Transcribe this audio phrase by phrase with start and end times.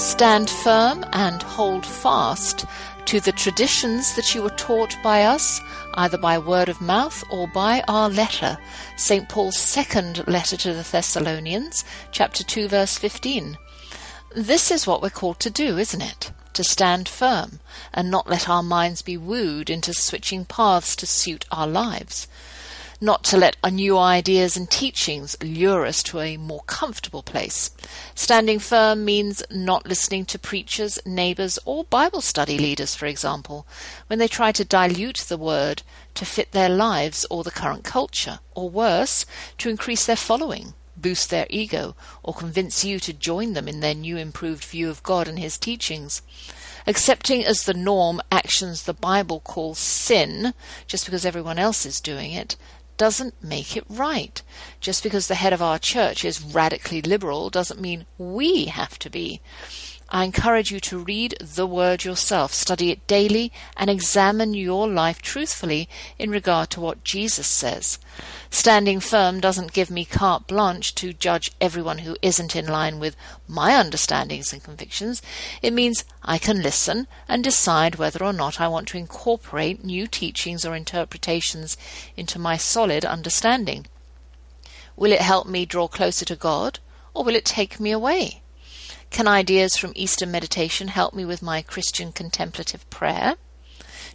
[0.00, 2.64] Stand firm and hold fast
[3.04, 5.60] to the traditions that you were taught by us,
[5.92, 8.56] either by word of mouth or by our letter.
[8.96, 9.28] St.
[9.28, 13.58] Paul's second letter to the Thessalonians, chapter 2, verse 15.
[14.34, 16.32] This is what we're called to do, isn't it?
[16.54, 17.60] To stand firm
[17.92, 22.26] and not let our minds be wooed into switching paths to suit our lives
[23.00, 27.70] not to let new ideas and teachings lure us to a more comfortable place.
[28.14, 33.66] Standing firm means not listening to preachers, neighbors, or Bible study leaders, for example,
[34.08, 35.82] when they try to dilute the word
[36.14, 39.24] to fit their lives or the current culture, or worse,
[39.58, 43.94] to increase their following boost their ego, or convince you to join them in their
[43.94, 46.22] new improved view of God and His teachings.
[46.86, 50.54] Accepting as the norm actions the Bible calls sin,
[50.86, 52.56] just because everyone else is doing it,
[53.00, 54.42] doesn't make it right.
[54.78, 59.08] Just because the head of our church is radically liberal doesn't mean we have to
[59.08, 59.40] be.
[60.12, 65.22] I encourage you to read the Word yourself, study it daily, and examine your life
[65.22, 68.00] truthfully in regard to what Jesus says.
[68.50, 73.14] Standing firm doesn't give me carte blanche to judge everyone who isn't in line with
[73.46, 75.22] my understandings and convictions.
[75.62, 80.08] It means I can listen and decide whether or not I want to incorporate new
[80.08, 81.76] teachings or interpretations
[82.16, 83.86] into my solid understanding.
[84.96, 86.80] Will it help me draw closer to God,
[87.14, 88.42] or will it take me away?
[89.10, 93.34] Can ideas from Eastern meditation help me with my Christian contemplative prayer?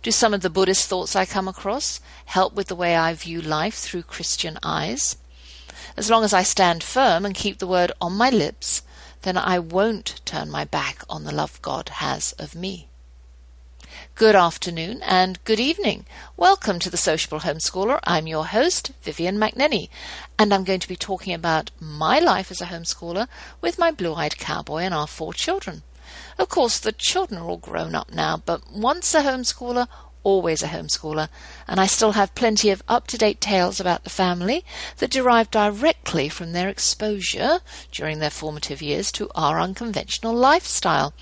[0.01, 3.41] Do some of the Buddhist thoughts I come across help with the way I view
[3.41, 5.17] life through Christian eyes?
[5.97, 8.81] As long as I stand firm and keep the word on my lips,
[9.23, 12.87] then I won't turn my back on the love God has of me.
[14.15, 16.05] Good afternoon and good evening.
[16.37, 17.99] Welcome to the Sociable Homeschooler.
[18.05, 19.89] I'm your host, Vivian McNinney,
[20.39, 23.27] and I'm going to be talking about my life as a homeschooler
[23.59, 25.83] with my blue eyed cowboy and our four children.
[26.39, 29.89] Of course, the children are all grown up now, but once a homeschooler,
[30.25, 31.29] always a homeschooler,
[31.67, 34.65] and I still have plenty of up to date tales about the family
[34.97, 37.59] that derive directly from their exposure
[37.91, 41.13] during their formative years to our unconventional lifestyle.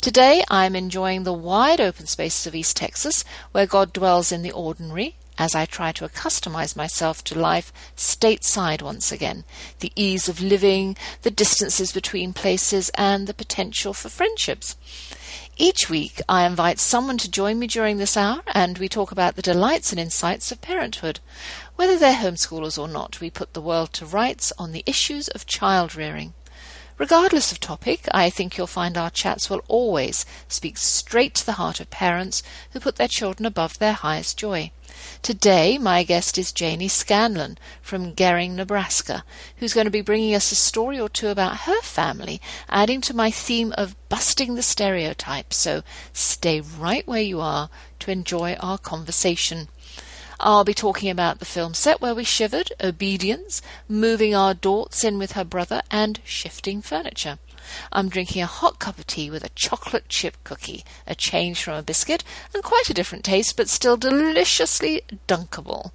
[0.00, 4.42] Today I am enjoying the wide open spaces of East Texas, where God dwells in
[4.42, 9.44] the ordinary, as I try to accustomize myself to life stateside once again,
[9.80, 14.76] the ease of living, the distances between places, and the potential for friendships.
[15.58, 19.36] Each week, I invite someone to join me during this hour, and we talk about
[19.36, 21.18] the delights and insights of parenthood.
[21.76, 25.46] Whether they're homeschoolers or not, we put the world to rights on the issues of
[25.46, 26.34] child rearing.
[26.98, 31.52] Regardless of topic, I think you'll find our chats will always speak straight to the
[31.52, 32.42] heart of parents
[32.72, 34.72] who put their children above their highest joy.
[35.22, 39.24] Today, my guest is Janie Scanlan from Gering, Nebraska,
[39.56, 43.14] who's going to be bringing us a story or two about her family, adding to
[43.14, 47.68] my theme of busting the Stereotype," So stay right where you are
[48.00, 49.68] to enjoy our conversation.
[50.38, 55.18] I'll be talking about the film set where we shivered, obedience, moving our daughts in
[55.18, 57.38] with her brother, and shifting furniture.
[57.90, 61.74] I'm drinking a hot cup of tea with a chocolate chip cookie, a change from
[61.74, 62.22] a biscuit,
[62.54, 65.92] and quite a different taste, but still deliciously dunkable.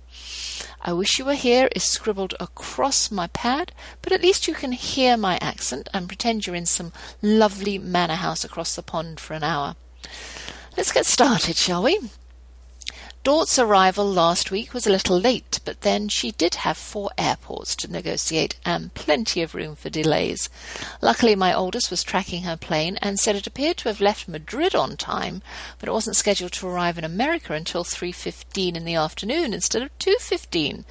[0.81, 3.71] I wish you were here is scribbled across my pad,
[4.01, 6.91] but at least you can hear my accent and pretend you're in some
[7.21, 9.75] lovely manor house across the pond for an hour.
[10.75, 11.99] Let's get started, shall we?
[13.23, 17.75] Dort's arrival last week was a little late, but then she did have four airports
[17.75, 20.49] to negotiate and plenty of room for delays.
[21.01, 24.73] Luckily, my oldest was tracking her plane and said it appeared to have left Madrid
[24.73, 25.43] on time,
[25.77, 29.99] but it wasn't scheduled to arrive in America until 3.15 in the afternoon instead of
[29.99, 30.83] 2.15.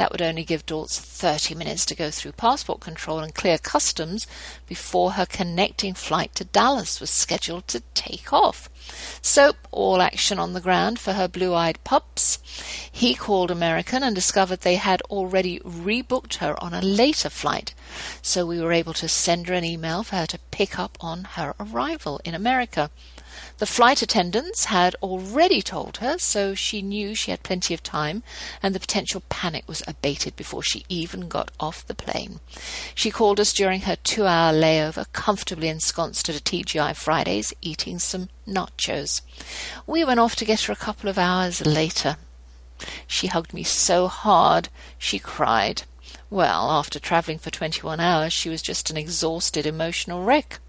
[0.00, 4.26] That would only give Dortz 30 minutes to go through passport control and clear customs
[4.66, 8.70] before her connecting flight to Dallas was scheduled to take off.
[9.20, 12.38] So, all action on the ground for her blue eyed pups.
[12.90, 17.74] He called American and discovered they had already rebooked her on a later flight,
[18.22, 21.24] so we were able to send her an email for her to pick up on
[21.36, 22.90] her arrival in America.
[23.60, 28.22] The flight attendants had already told her, so she knew she had plenty of time,
[28.62, 32.40] and the potential panic was abated before she even got off the plane.
[32.94, 37.98] She called us during her two hour layover, comfortably ensconced at a TGI Fridays, eating
[37.98, 39.20] some nachos.
[39.86, 42.16] We went off to get her a couple of hours later.
[43.06, 45.82] She hugged me so hard she cried.
[46.30, 50.60] Well, after travelling for 21 hours, she was just an exhausted, emotional wreck.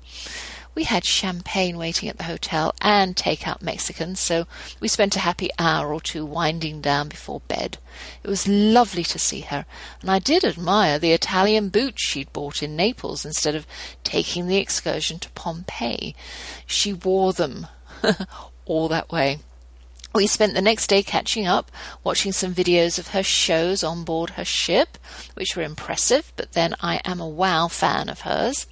[0.73, 4.47] We had champagne waiting at the hotel and take-out Mexican, so
[4.79, 7.77] we spent a happy hour or two winding down before bed.
[8.23, 9.65] It was lovely to see her,
[10.01, 13.67] and I did admire the Italian boots she'd bought in Naples instead of
[14.05, 16.15] taking the excursion to Pompeii.
[16.65, 17.67] She wore them
[18.65, 19.39] all that way.
[20.13, 21.71] We spent the next day catching up,
[22.03, 24.97] watching some videos of her shows on board her ship,
[25.35, 28.67] which were impressive, but then I am a wow fan of hers.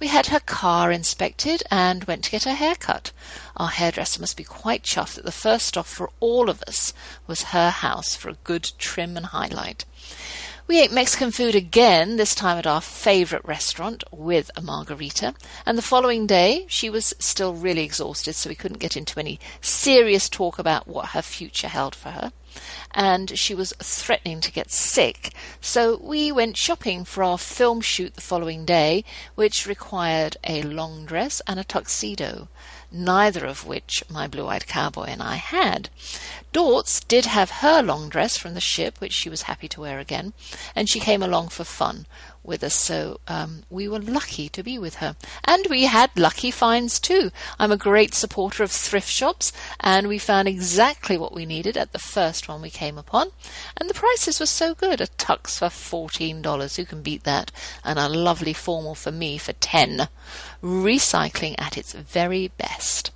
[0.00, 3.12] We had her car inspected and went to get her hair cut.
[3.58, 6.94] Our hairdresser must be quite chuffed that the first stop for all of us
[7.26, 9.84] was her house for a good trim and highlight.
[10.66, 15.34] We ate Mexican food again, this time at our favourite restaurant with a margarita.
[15.66, 19.38] And the following day, she was still really exhausted, so we couldn't get into any
[19.60, 22.32] serious talk about what her future held for her
[22.92, 25.32] and she was threatening to get sick.
[25.60, 29.04] So we went shopping for our film shoot the following day,
[29.34, 32.48] which required a long dress and a tuxedo,
[32.90, 35.88] neither of which my blue eyed cowboy and I had.
[36.52, 40.00] Dortz did have her long dress from the ship, which she was happy to wear
[40.00, 40.32] again,
[40.74, 42.06] and she came along for fun
[42.42, 45.16] with us, so um, we were lucky to be with her.
[45.44, 47.30] And we had lucky finds too.
[47.58, 51.92] I'm a great supporter of thrift shops, and we found exactly what we needed at
[51.92, 53.28] the first one we came upon.
[53.76, 55.00] And the prices were so good.
[55.00, 56.76] A tux for $14.
[56.76, 57.52] Who can beat that?
[57.84, 60.08] And a lovely formal for me for 10
[60.62, 63.10] Recycling at its very best.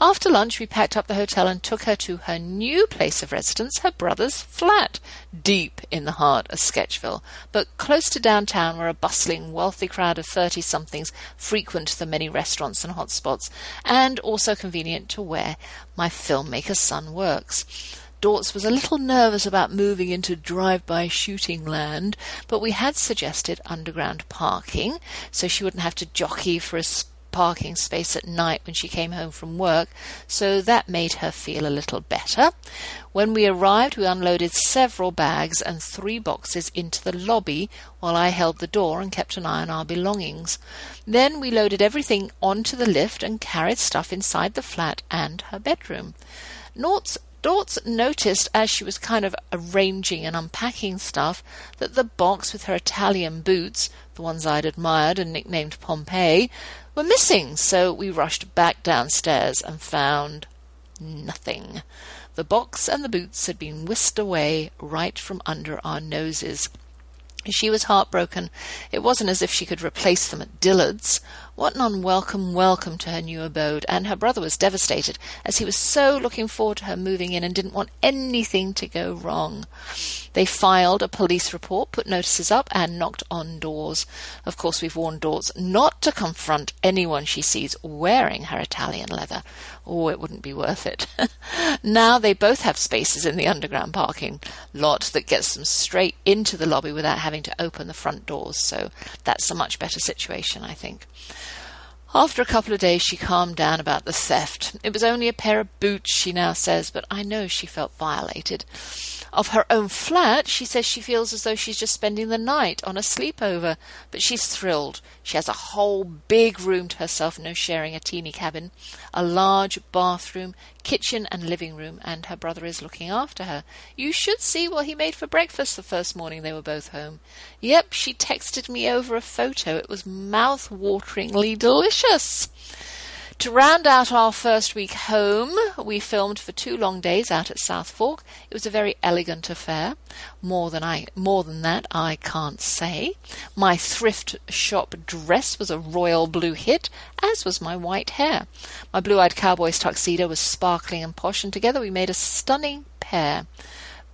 [0.00, 3.32] After lunch, we packed up the hotel and took her to her new place of
[3.32, 5.00] residence, her brother's flat,
[5.42, 10.16] deep in the heart of Sketchville, but close to downtown where a bustling, wealthy crowd
[10.16, 13.50] of 30 somethings frequent the many restaurants and hot spots,
[13.84, 15.56] and also convenient to where
[15.96, 17.64] my filmmaker's son works.
[18.20, 22.16] Dortz was a little nervous about moving into drive-by shooting land,
[22.46, 24.98] but we had suggested underground parking
[25.32, 26.82] so she wouldn't have to jockey for a
[27.30, 29.88] parking space at night when she came home from work,
[30.26, 32.50] so that made her feel a little better.
[33.12, 37.68] When we arrived, we unloaded several bags and three boxes into the lobby
[38.00, 40.58] while I held the door and kept an eye on our belongings.
[41.06, 45.58] Then we loaded everything onto the lift and carried stuff inside the flat and her
[45.58, 46.14] bedroom.
[46.74, 51.42] Nort's Dortz noticed as she was kind of arranging and unpacking stuff
[51.78, 56.50] that the box with her Italian boots, the ones I'd admired and nicknamed Pompeii,
[56.98, 60.48] were missing, so we rushed back downstairs and found
[61.00, 61.82] nothing.
[62.34, 66.68] The box and the boots had been whisked away right from under our noses.
[67.48, 68.50] She was heartbroken.
[68.90, 71.20] It wasn't as if she could replace them at Dillard's.
[71.58, 75.64] What an unwelcome welcome to her new abode, and her brother was devastated, as he
[75.64, 79.66] was so looking forward to her moving in and didn't want anything to go wrong.
[80.34, 84.06] They filed a police report, put notices up, and knocked on doors.
[84.46, 89.42] Of course, we've warned Dortz not to confront anyone she sees wearing her Italian leather.
[89.84, 91.08] Oh, it wouldn't be worth it.
[91.82, 94.38] now they both have spaces in the underground parking
[94.72, 98.64] lot that gets them straight into the lobby without having to open the front doors,
[98.64, 98.90] so
[99.24, 101.04] that's a much better situation, I think.
[102.14, 104.76] After a couple of days, she calmed down about the theft.
[104.82, 107.98] It was only a pair of boots, she now says, but I know she felt
[107.98, 108.64] violated.
[109.30, 112.82] Of her own flat, she says she feels as though she's just spending the night
[112.84, 113.76] on a sleepover,
[114.10, 115.02] but she's thrilled.
[115.28, 118.70] She has a whole big room to herself, no sharing a teeny cabin,
[119.12, 120.54] a large bathroom,
[120.84, 123.62] kitchen and living room, and her brother is looking after her.
[123.94, 127.20] You should see what he made for breakfast the first morning they were both home.
[127.60, 129.76] Yep, she texted me over a photo.
[129.76, 132.48] It was mouth-wateringly delicious.
[133.42, 137.60] To round out our first week home, we filmed for two long days out at
[137.60, 138.24] South Fork.
[138.50, 139.94] It was a very elegant affair.
[140.42, 143.12] More than I, more than that, I can't say.
[143.54, 146.90] My thrift shop dress was a royal blue hit,
[147.22, 148.48] as was my white hair.
[148.92, 153.46] My blue-eyed cowboy's tuxedo was sparkling and posh, and together we made a stunning pair.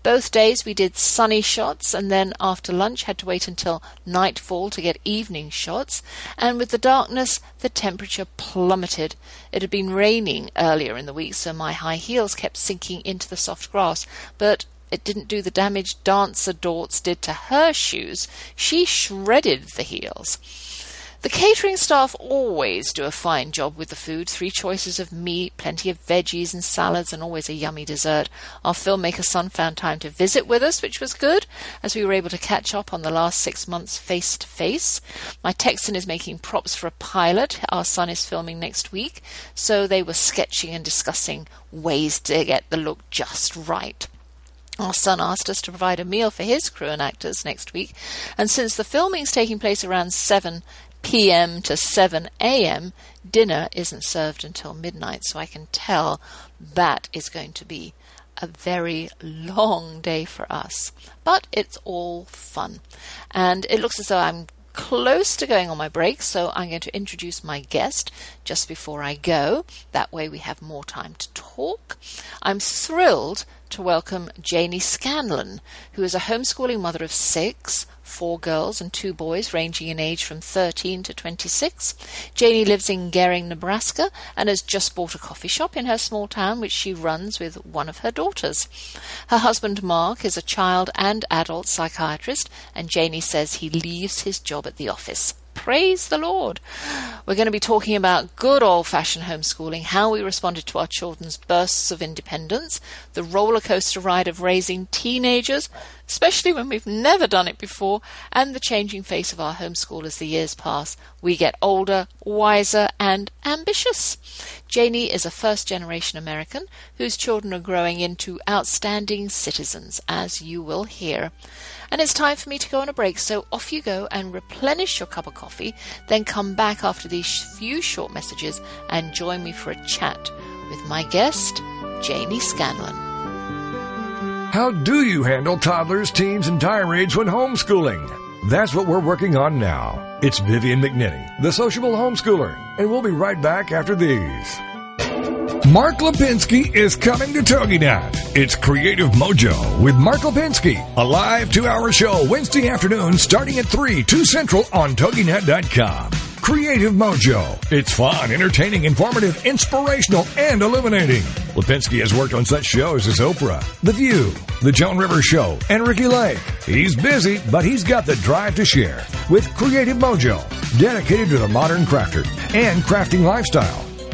[0.04, 4.68] Both days we did sunny shots and then after lunch had to wait until nightfall
[4.68, 6.02] to get evening shots,
[6.36, 9.16] and with the darkness the temperature plummeted.
[9.50, 13.30] It had been raining earlier in the week, so my high heels kept sinking into
[13.30, 14.06] the soft grass,
[14.36, 18.28] but it didn't do the damage Dancer Dortz did to her shoes.
[18.54, 20.36] She shredded the heels.
[21.24, 24.28] The catering staff always do a fine job with the food.
[24.28, 28.28] Three choices of meat, plenty of veggies and salads, and always a yummy dessert.
[28.62, 31.46] Our filmmaker son found time to visit with us, which was good,
[31.82, 35.00] as we were able to catch up on the last six months face to face.
[35.42, 39.22] My Texan is making props for a pilot our son is filming next week,
[39.54, 44.06] so they were sketching and discussing ways to get the look just right.
[44.78, 47.94] Our son asked us to provide a meal for his crew and actors next week,
[48.36, 50.62] and since the filming's taking place around 7
[51.04, 51.60] p.m.
[51.62, 52.92] to 7 a.m.,
[53.30, 56.20] dinner isn't served until midnight, so I can tell
[56.58, 57.94] that is going to be
[58.38, 60.92] a very long day for us.
[61.22, 62.80] But it's all fun.
[63.30, 66.80] And it looks as though I'm close to going on my break, so I'm going
[66.80, 68.10] to introduce my guest
[68.42, 69.64] just before I go.
[69.92, 71.96] That way we have more time to talk.
[72.42, 75.60] I'm thrilled to welcome Janie Scanlan,
[75.92, 80.24] who is a homeschooling mother of six, four girls and two boys ranging in age
[80.24, 81.94] from 13 to 26.
[82.34, 86.28] Janie lives in Gering, Nebraska and has just bought a coffee shop in her small
[86.28, 88.68] town which she runs with one of her daughters.
[89.28, 94.38] Her husband Mark is a child and adult psychiatrist and Janie says he leaves his
[94.38, 95.34] job at the office.
[95.54, 96.60] Praise the Lord.
[97.24, 100.86] We're going to be talking about good old fashioned homeschooling, how we responded to our
[100.86, 102.82] children's bursts of independence,
[103.14, 105.70] the roller coaster ride of raising teenagers,
[106.06, 110.18] especially when we've never done it before, and the changing face of our homeschool as
[110.18, 110.98] the years pass.
[111.22, 114.18] We get older, wiser, and ambitious.
[114.68, 116.66] Janie is a first generation American
[116.98, 121.32] whose children are growing into outstanding citizens, as you will hear.
[121.90, 124.32] And it's time for me to go on a break, so off you go and
[124.32, 125.74] replenish your cup of coffee,
[126.08, 128.60] then come back after these few short messages
[128.90, 130.30] and join me for a chat
[130.70, 131.62] with my guest,
[132.02, 132.94] Janie Scanlan.
[134.52, 138.08] How do you handle toddlers, teens, and tirades when homeschooling?
[138.50, 140.18] That's what we're working on now.
[140.22, 144.73] It's Vivian McNinney, the sociable homeschooler, and we'll be right back after these.
[145.72, 148.36] Mark Lipinski is coming to TogiNet.
[148.36, 154.02] It's Creative Mojo with Mark Lipinski, a live two-hour show Wednesday afternoon starting at 3,
[154.04, 156.10] 2 Central on TogiNet.com.
[156.42, 157.72] Creative Mojo.
[157.72, 161.22] It's fun, entertaining, informative, inspirational, and illuminating.
[161.54, 165.88] Lipinski has worked on such shows as Oprah, The View, The Joan Rivers Show, and
[165.88, 166.38] Ricki Lake.
[166.66, 170.38] He's busy, but he's got the drive to share with Creative Mojo,
[170.78, 173.93] dedicated to the modern crafter and crafting lifestyle.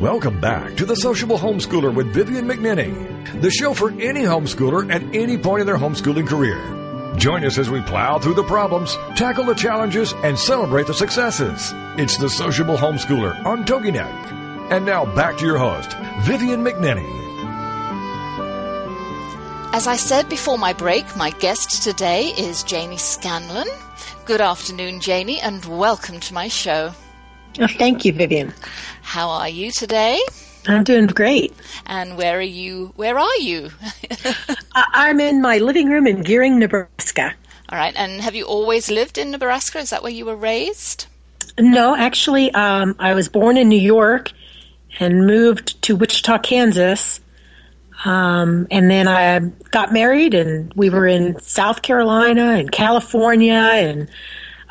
[0.00, 5.02] Welcome back to the Sociable Homeschooler with Vivian McNinney, the show for any homeschooler at
[5.14, 6.58] any point in their homeschooling career.
[7.16, 11.72] Join us as we plow through the problems, tackle the challenges, and celebrate the successes.
[11.96, 14.70] It's the Sociable Homeschooler on TogiNet.
[14.70, 17.08] And now back to your host, Vivian McNinney.
[19.72, 23.68] As I said before my break, my guest today is Janie Scanlan.
[24.26, 26.92] Good afternoon, Janie, and welcome to my show.
[27.58, 28.52] Oh, thank you, Vivian.
[29.02, 30.20] How are you today?
[30.68, 31.54] I'm doing great.
[31.86, 32.92] And where are you?
[32.96, 33.70] Where are you?
[34.74, 37.34] I'm in my living room in Gering, Nebraska.
[37.68, 37.94] All right.
[37.96, 39.78] And have you always lived in Nebraska?
[39.78, 41.06] Is that where you were raised?
[41.58, 44.32] No, actually, um, I was born in New York
[44.98, 47.20] and moved to Wichita, Kansas.
[48.04, 49.38] Um, and then I
[49.70, 54.08] got married, and we were in South Carolina and California and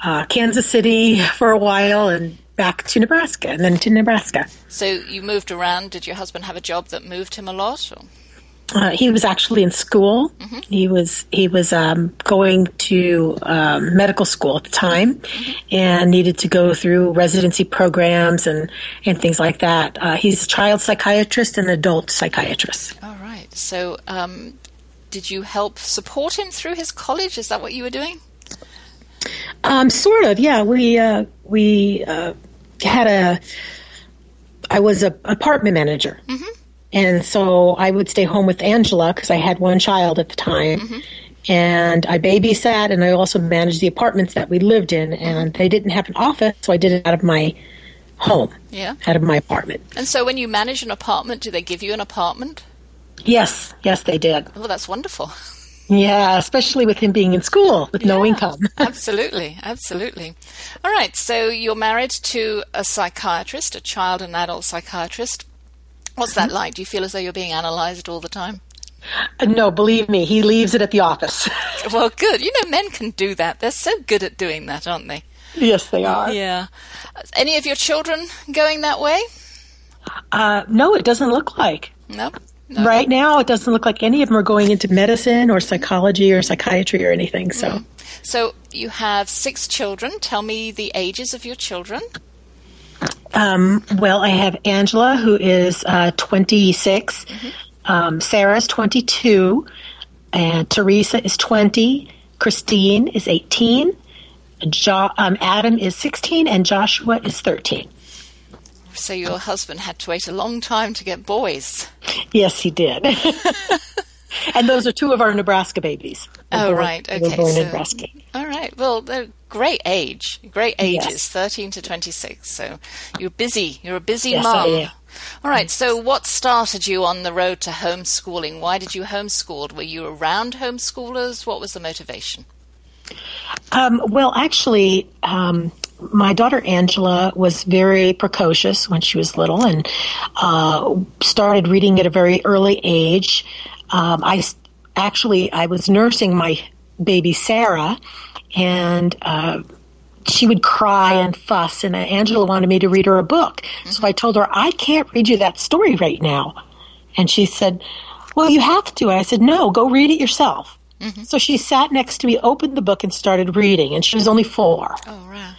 [0.04, 4.47] uh, Kansas City for a while, and back to Nebraska and then to Nebraska.
[4.67, 5.91] So you moved around.
[5.91, 7.91] Did your husband have a job that moved him a lot?
[8.74, 10.29] Uh, he was actually in school.
[10.39, 10.59] Mm-hmm.
[10.67, 15.75] He was he was um, going to um, medical school at the time, mm-hmm.
[15.75, 18.71] and needed to go through residency programs and
[19.05, 20.01] and things like that.
[20.01, 22.97] Uh, he's a child psychiatrist and adult psychiatrist.
[23.03, 23.47] All right.
[23.53, 24.57] So, um,
[25.12, 27.38] did you help support him through his college?
[27.38, 28.19] Is that what you were doing?
[29.63, 30.63] Um, sort of, yeah.
[30.63, 32.34] We uh, we uh,
[32.82, 33.39] had a.
[34.70, 36.60] I was a apartment manager, mm-hmm.
[36.91, 40.36] and so I would stay home with Angela because I had one child at the
[40.36, 41.00] time, mm-hmm.
[41.48, 45.70] and I babysat, and I also managed the apartments that we lived in, and they
[45.70, 47.55] didn't have an office, so I did it out of my
[48.17, 49.82] home, yeah, out of my apartment.
[49.96, 52.63] And so, when you manage an apartment, do they give you an apartment?
[53.24, 54.48] Yes, yes, they did.
[54.55, 55.32] Oh, that's wonderful.
[55.88, 58.60] Yeah, especially with him being in school with no income.
[58.77, 60.36] absolutely, absolutely.
[60.84, 65.46] All right, so you're married to a psychiatrist, a child and adult psychiatrist.
[66.15, 66.75] What's that like?
[66.75, 68.62] Do you feel as though you're being analyzed all the time?
[69.39, 71.48] Uh, no, believe me, he leaves it at the office.
[71.92, 72.42] well, good.
[72.42, 73.60] You know, men can do that.
[73.60, 75.24] They're so good at doing that, aren't they?
[75.54, 76.32] Yes, they are.
[76.32, 76.68] Yeah.
[77.36, 79.22] Any of your children going that way?
[80.32, 81.92] Uh, no, it doesn't look like.
[82.10, 82.32] No.
[82.67, 82.84] No.
[82.84, 86.34] Right now, it doesn't look like any of them are going into medicine or psychology
[86.34, 87.51] or psychiatry or anything.
[87.51, 87.86] So, mm.
[88.24, 90.19] so you have six children.
[90.19, 92.01] Tell me the ages of your children.
[93.36, 97.25] Um, well, I have Angela, who is uh, 26.
[97.25, 97.48] Mm-hmm.
[97.86, 99.67] Um, Sarah is 22.
[100.34, 102.10] And Teresa is 20.
[102.39, 103.95] Christine is 18.
[104.69, 106.48] Jo- um, Adam is 16.
[106.48, 107.89] And Joshua is 13.
[108.96, 111.88] So your husband had to wait a long time to get boys.
[112.32, 113.06] Yes, he did.
[114.56, 116.28] and those are two of our Nebraska babies.
[116.52, 117.10] oh, born, right.
[117.10, 117.36] Okay.
[117.36, 118.08] Born so, in Nebraska.
[118.34, 118.75] All right.
[118.78, 121.30] Well, they're great age, great ages, yes.
[121.30, 122.50] 13 to 26.
[122.50, 122.80] So
[123.20, 123.80] you're busy.
[123.84, 124.90] You're a busy yes, mom.
[125.44, 125.70] All right.
[125.70, 128.60] So what started you on the road to homeschooling?
[128.60, 129.72] Why did you homeschool?
[129.72, 131.46] Were you around homeschoolers?
[131.46, 132.46] What was the motivation?
[133.72, 139.88] Um, well, actually, um, my daughter Angela was very precocious when she was little and
[140.36, 143.46] uh, started reading at a very early age.
[143.90, 144.44] Um, I
[144.96, 146.60] actually I was nursing my
[147.02, 147.98] baby Sarah,
[148.56, 149.64] and uh,
[150.28, 153.62] she would cry and fuss, and Angela wanted me to read her a book.
[153.62, 153.90] Mm-hmm.
[153.92, 156.64] So I told her I can't read you that story right now,
[157.18, 157.84] and she said,
[158.36, 161.24] "Well, you have to." I said, "No, go read it yourself." Mm-hmm.
[161.24, 163.94] So she sat next to me, opened the book, and started reading.
[163.94, 164.96] And she was only four.
[165.08, 165.56] Oh, right.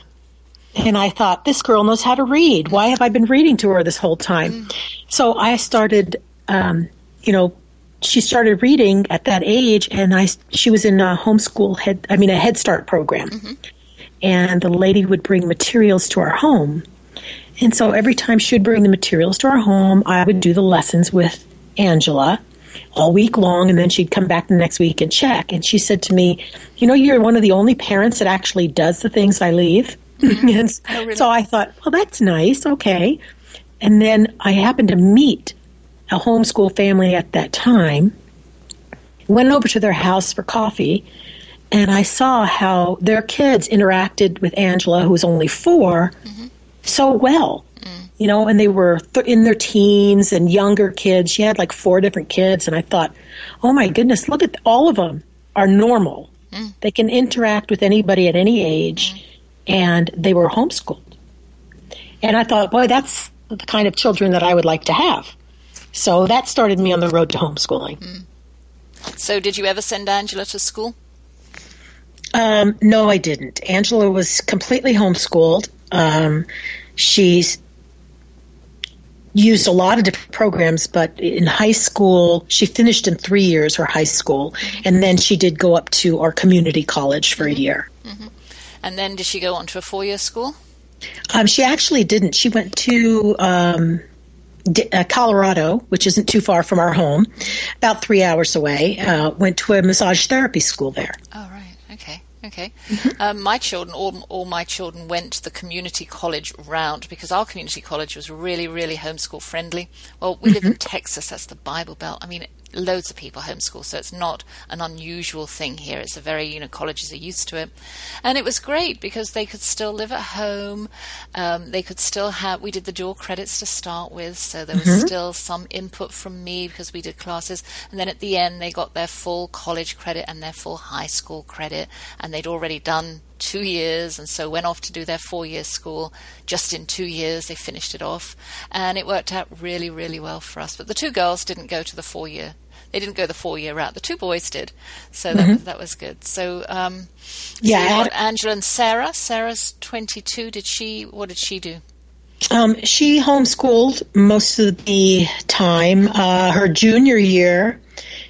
[0.76, 2.68] And I thought, this girl knows how to read.
[2.68, 4.52] Why have I been reading to her this whole time?
[4.52, 4.75] Mm.
[5.09, 6.88] So I started, um,
[7.23, 7.54] you know,
[8.02, 12.16] she started reading at that age, and I she was in a homeschool head, I
[12.16, 13.54] mean, a Head Start program, mm-hmm.
[14.23, 16.83] and the lady would bring materials to our home.
[17.61, 20.52] And so every time she would bring the materials to our home, I would do
[20.52, 21.45] the lessons with
[21.78, 22.38] Angela
[22.92, 25.52] all week long, and then she'd come back the next week and check.
[25.52, 26.45] And she said to me,
[26.76, 29.97] "You know, you're one of the only parents that actually does the things I leave."
[30.23, 31.16] and oh, really?
[31.16, 32.64] so I thought, well, that's nice.
[32.64, 33.18] Okay.
[33.80, 35.55] And then I happened to meet
[36.11, 38.16] a homeschool family at that time,
[39.29, 41.05] went over to their house for coffee,
[41.72, 46.46] and I saw how their kids interacted with Angela, who was only 4 mm-hmm.
[46.83, 47.64] so well.
[47.81, 48.09] Mm.
[48.18, 51.31] You know, and they were th- in their teens and younger kids.
[51.31, 53.14] She had like four different kids, and I thought,
[53.62, 55.22] oh my goodness, look at all of them
[55.57, 56.31] are normal.
[56.52, 56.72] Mm.
[56.81, 59.14] They can interact with anybody at any age.
[59.14, 59.22] Mm
[59.66, 61.02] and they were homeschooled.
[62.22, 65.35] And I thought, boy, that's the kind of children that I would like to have.
[65.92, 67.98] So that started me on the road to homeschooling.
[67.98, 68.22] Mm.
[69.16, 70.94] So, did you ever send Angela to school?
[72.35, 73.61] Um, no, I didn't.
[73.68, 75.68] Angela was completely homeschooled.
[75.92, 76.46] Um,
[76.96, 77.59] she's
[79.33, 83.76] used a lot of different programs, but in high school, she finished in three years
[83.76, 87.52] her high school, and then she did go up to our community college for a
[87.52, 87.88] year.
[88.05, 88.26] Mm-hmm.
[88.87, 90.55] And then did she go on to a four year school?
[91.35, 92.37] Um, she actually didn't.
[92.37, 94.01] She went to um,
[94.62, 97.27] D- uh, Colorado, which isn't too far from our home,
[97.79, 98.96] about three hours away.
[99.01, 101.12] Uh, went to a massage therapy school there.
[101.35, 101.77] Oh, right.
[101.94, 102.22] Okay.
[102.44, 102.72] Okay.
[102.87, 103.20] Mm-hmm.
[103.20, 107.81] Um, my children, all, all my children went the community college route because our community
[107.81, 109.88] college was really, really homeschool friendly.
[110.20, 110.55] Well, we mm-hmm.
[110.55, 110.79] live in mm-hmm.
[110.79, 112.18] Texas, that's the Bible Belt.
[112.22, 115.98] I mean, loads of people homeschool, so it's not an unusual thing here.
[115.98, 117.70] It's a very, you know, colleges are used to it.
[118.22, 120.88] And it was great because they could still live at home.
[121.34, 124.76] Um, they could still have, we did the dual credits to start with, so there
[124.76, 125.06] was mm-hmm.
[125.06, 127.62] still some input from me because we did classes.
[127.90, 131.06] And then at the end, they got their full college credit and their full high
[131.06, 131.88] school credit,
[132.20, 135.64] and they'd already done two years and so went off to do their four year
[135.64, 136.12] school
[136.46, 138.34] just in two years they finished it off
[138.70, 141.82] and it worked out really really well for us but the two girls didn't go
[141.82, 142.54] to the four year
[142.92, 143.94] they didn't go the four year route.
[143.94, 144.72] The two boys did,
[145.11, 145.53] so that mm-hmm.
[145.53, 146.25] was, that was good.
[146.25, 147.09] So um,
[147.61, 149.12] yeah, so Angela and Sarah.
[149.14, 150.51] Sarah's twenty two.
[150.51, 151.03] Did she?
[151.03, 151.77] What did she do?
[152.51, 156.09] Um, she homeschooled most of the time.
[156.09, 157.81] Uh, her junior year,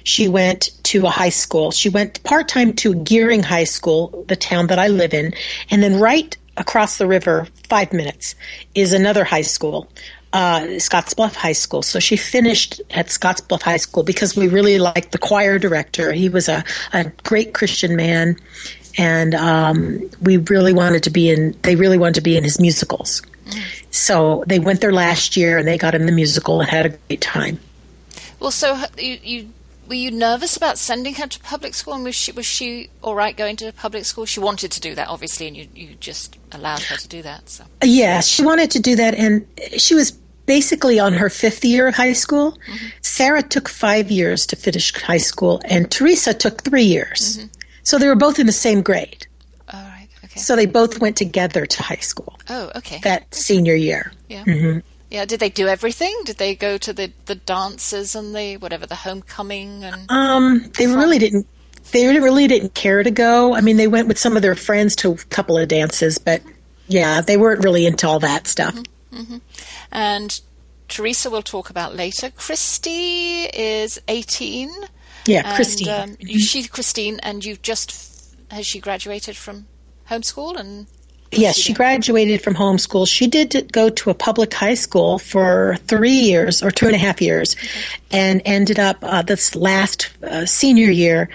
[0.03, 1.71] she went to a high school.
[1.71, 5.33] She went part time to Gering High School, the town that I live in,
[5.69, 8.35] and then right across the river, five minutes,
[8.73, 9.89] is another high school
[10.33, 11.81] uh, Scottsbluff High School.
[11.81, 16.11] So she finished at Scottsbluff High School because we really liked the choir director.
[16.11, 16.63] He was a,
[16.93, 18.37] a great Christian man,
[18.97, 21.55] and um, we really wanted to be in.
[21.61, 23.21] They really wanted to be in his musicals.
[23.91, 26.89] So they went there last year and they got in the musical and had a
[26.89, 27.59] great time.
[28.39, 29.53] Well, so you, you
[29.87, 31.93] were you nervous about sending her to public school?
[31.93, 34.25] And was she was she all right going to public school?
[34.25, 37.49] She wanted to do that, obviously, and you you just allowed her to do that.
[37.49, 39.45] So yeah, she wanted to do that, and
[39.77, 40.11] she was
[40.45, 42.51] basically on her fifth year of high school.
[42.51, 42.87] Mm-hmm.
[43.01, 47.37] Sarah took five years to finish high school, and Teresa took three years.
[47.37, 47.47] Mm-hmm.
[47.83, 49.27] So they were both in the same grade.
[49.71, 50.07] All right.
[50.25, 50.39] Okay.
[50.39, 52.37] So they both went together to high school.
[52.49, 52.99] Oh, okay.
[53.03, 54.11] That senior year.
[54.27, 54.43] Yeah.
[54.43, 54.79] Mm-hmm.
[55.09, 56.13] Yeah, did they do everything?
[56.25, 60.11] Did they go to the, the dances and the whatever the homecoming and?
[60.11, 60.97] Um, they fun?
[60.97, 61.47] really didn't.
[61.91, 63.55] They really didn't care to go.
[63.55, 66.41] I mean, they went with some of their friends to a couple of dances, but
[66.87, 68.75] yeah, they weren't really into all that stuff.
[68.75, 69.37] Mm-hmm, mm-hmm.
[69.93, 70.41] And
[70.89, 72.29] Teresa we'll talk about later.
[72.31, 74.69] Christy is eighteen.
[75.25, 75.89] Yeah, and, Christine.
[75.89, 76.37] Um, mm-hmm.
[76.37, 79.67] she's Christine, and you've just has she graduated from
[80.09, 80.87] homeschool and
[81.31, 83.07] Yes, she graduated from homeschool.
[83.07, 86.99] She did go to a public high school for three years or two and a
[86.99, 87.55] half years,
[88.11, 91.29] and ended up uh, this last uh, senior year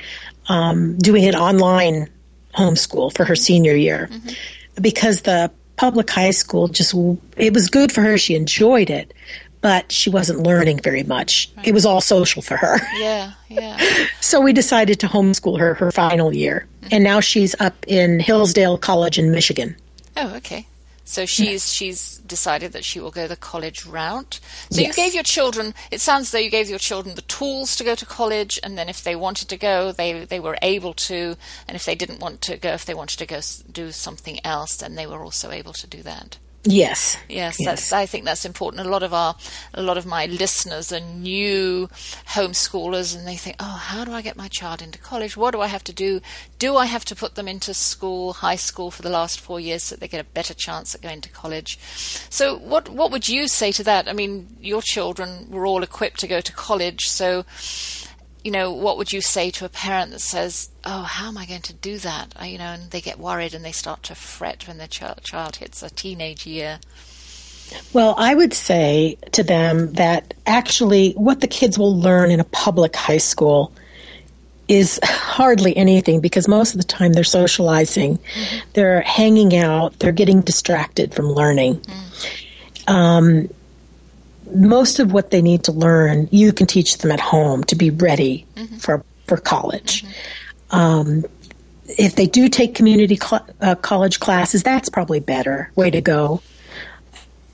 [0.49, 2.09] um, doing an online
[2.55, 4.83] homeschool for her senior year mm-hmm.
[4.83, 6.95] because the public high school just
[7.37, 8.19] it was good for her.
[8.19, 9.13] She enjoyed it,
[9.61, 11.51] but she wasn't learning very much.
[11.57, 11.69] Right.
[11.69, 12.79] It was all social for her.
[12.99, 13.79] Yeah, yeah.
[14.21, 16.95] so we decided to homeschool her her final year, mm-hmm.
[16.95, 19.77] and now she's up in Hillsdale College in Michigan.
[20.17, 20.67] Oh, okay.
[21.05, 24.39] So she's she's decided that she will go the college route.
[24.71, 24.89] So yes.
[24.89, 25.75] you gave your children.
[25.91, 28.79] It sounds as though you gave your children the tools to go to college, and
[28.79, 31.37] then if they wanted to go, they they were able to.
[31.67, 34.77] And if they didn't want to go, if they wanted to go do something else,
[34.77, 36.39] then they were also able to do that.
[36.65, 37.17] Yes.
[37.29, 37.65] Yes, yes.
[37.65, 38.87] That's, I think that's important.
[38.87, 39.35] A lot of our,
[39.75, 41.89] a lot of my listeners are new
[42.29, 45.37] homeschoolers and they think, oh, how do I get my child into college?
[45.37, 46.21] What do I have to do?
[46.61, 49.83] Do I have to put them into school, high school for the last four years
[49.83, 51.79] so they get a better chance at going to college?
[52.31, 54.09] So what, what would you say to that?
[54.09, 57.01] I mean, your children were all equipped to go to college.
[57.07, 57.45] So,
[58.45, 61.47] you know, what would you say to a parent that says, "Oh, how am I
[61.47, 64.15] going to do that?" Uh, you know, and they get worried and they start to
[64.15, 66.81] fret when their ch- child hits a teenage year.
[67.93, 72.45] Well, I would say to them that actually what the kids will learn in a
[72.45, 73.73] public high school
[74.69, 78.71] is hardly anything because most of the time they're socializing, mm-hmm.
[78.75, 81.77] they're hanging out, they're getting distracted from learning.
[81.77, 82.91] Mm.
[82.91, 83.49] Um,
[84.55, 87.91] most of what they need to learn, you can teach them at home to be
[87.91, 88.77] ready mm-hmm.
[88.77, 90.05] for for college.
[90.05, 90.77] Mm-hmm.
[90.77, 91.25] Um,
[91.87, 96.43] if they do take community cl- uh, college classes, that's probably better way to go.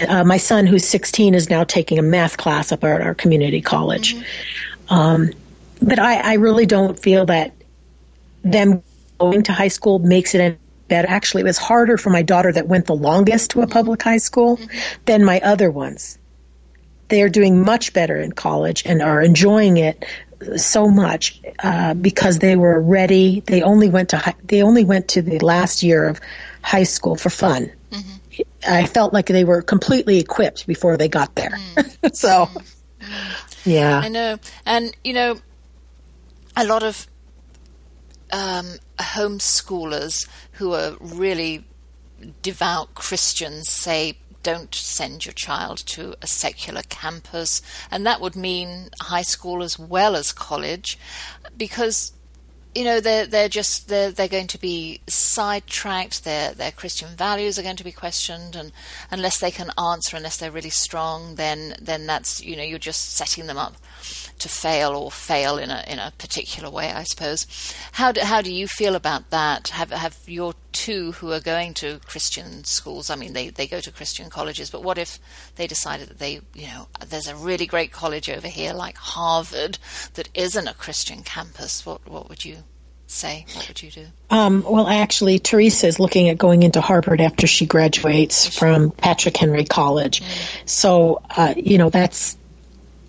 [0.07, 3.61] Uh, my son, who's 16, is now taking a math class up at our community
[3.61, 4.15] college.
[4.15, 4.95] Mm-hmm.
[4.95, 5.31] Um,
[5.83, 7.53] but I, I really don't feel that
[8.45, 8.83] them
[9.19, 10.57] going to high school makes it any
[10.87, 11.09] better.
[11.09, 14.19] Actually, it was harder for my daughter that went the longest to a public high
[14.19, 14.79] school mm-hmm.
[15.07, 16.18] than my other ones
[17.09, 20.05] they are doing much better in college and are enjoying it
[20.57, 23.41] so much uh, because they were ready.
[23.41, 26.21] They only went to high, they only went to the last year of
[26.63, 27.73] high school for fun.
[27.91, 28.43] Mm-hmm.
[28.69, 31.51] I felt like they were completely equipped before they got there.
[31.51, 32.09] Mm-hmm.
[32.13, 33.71] so, mm-hmm.
[33.71, 35.39] yeah, I know, and you know,
[36.57, 37.07] a lot of
[38.33, 41.65] um, homeschoolers who are really
[42.43, 48.89] devout Christians say don't send your child to a secular campus, and that would mean
[49.01, 50.99] high school as well as college,
[51.57, 52.13] because
[52.75, 56.25] you know they're they're just they're they're going to be sidetracked.
[56.25, 58.73] Their their Christian values are going to be questioned, and
[59.11, 63.17] unless they can answer, unless they're really strong, then then that's you know you're just
[63.17, 63.77] setting them up
[64.39, 67.47] to fail or fail in a in a particular way, I suppose.
[67.93, 69.69] How do, how do you feel about that?
[69.69, 73.11] Have have your two who are going to Christian schools?
[73.11, 75.19] I mean, they they go to Christian colleges, but what if
[75.57, 79.79] they decided that they you know there's a really great college over here like Harvard
[80.15, 81.85] that isn't a Christian campus?
[81.85, 82.65] What what would you
[83.09, 83.47] say?
[83.55, 84.07] What would you do?
[84.31, 89.37] Um, well, actually, Teresa is looking at going into Harvard after she graduates from Patrick
[89.37, 90.21] Henry College.
[90.21, 90.69] Mm.
[90.69, 92.37] So, uh, you know, that's,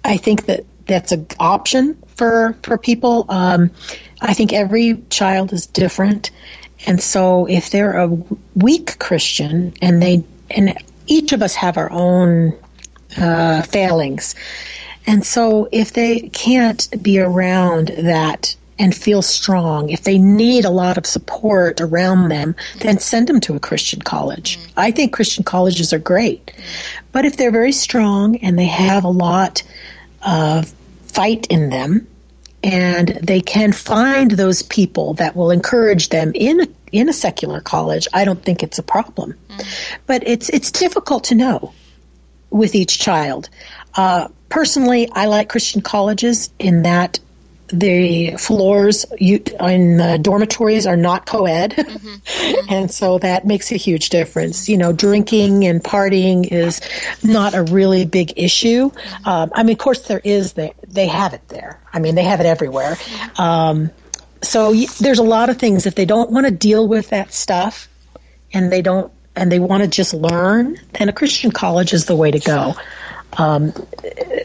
[0.04, 3.25] I think that that's an option for for people.
[3.30, 3.71] Um,
[4.19, 6.32] I think every child is different,
[6.86, 8.08] and so if they're a
[8.56, 12.58] weak Christian and they and each of us have our own
[13.17, 14.36] uh, failings,
[15.08, 20.69] and so if they can't be around that and feel strong, if they need a
[20.69, 24.58] lot of support around them, then send them to a Christian college.
[24.58, 24.71] Mm.
[24.78, 26.52] I think Christian colleges are great.
[27.12, 29.63] But if they're very strong and they have a lot
[30.25, 30.73] of
[31.12, 32.08] fight in them
[32.63, 37.62] and they can find those people that will encourage them in a, in a secular
[37.62, 39.36] college, I don't think it's a problem.
[39.50, 39.98] Mm.
[40.06, 41.74] But it's it's difficult to know
[42.50, 43.50] with each child.
[43.95, 47.19] Uh, personally, I like Christian colleges in that
[47.71, 52.65] the floors you, in the dormitories are not co-ed, mm-hmm.
[52.69, 54.69] and so that makes a huge difference.
[54.69, 56.82] You know, drinking and partying is
[57.23, 58.91] not a really big issue.
[59.25, 60.53] Um, I mean, of course, there is.
[60.53, 61.79] They they have it there.
[61.93, 62.97] I mean, they have it everywhere.
[63.38, 63.91] Um,
[64.41, 67.34] so y- there's a lot of things if they don't want to deal with that
[67.34, 67.88] stuff,
[68.53, 72.15] and they don't, and they want to just learn, then a Christian college is the
[72.15, 72.75] way to go.
[73.38, 73.73] Um,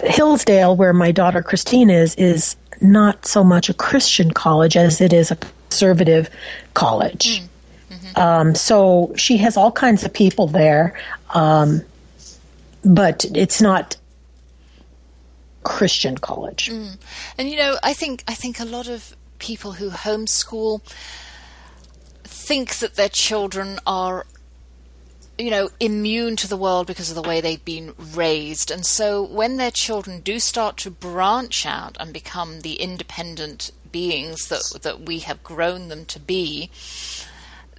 [0.02, 5.12] Hillsdale, where my daughter Christine is, is not so much a Christian college as it
[5.12, 6.30] is a conservative
[6.74, 7.40] college.
[7.40, 7.48] Mm.
[7.90, 8.20] Mm-hmm.
[8.20, 10.98] Um, so she has all kinds of people there,
[11.30, 11.82] um,
[12.84, 13.96] but it's not
[15.62, 16.70] Christian college.
[16.70, 16.96] Mm.
[17.38, 20.82] And you know, I think I think a lot of people who homeschool
[22.22, 24.26] think that their children are
[25.38, 28.70] you know, immune to the world because of the way they've been raised.
[28.70, 34.48] And so when their children do start to branch out and become the independent beings
[34.48, 36.70] that that we have grown them to be,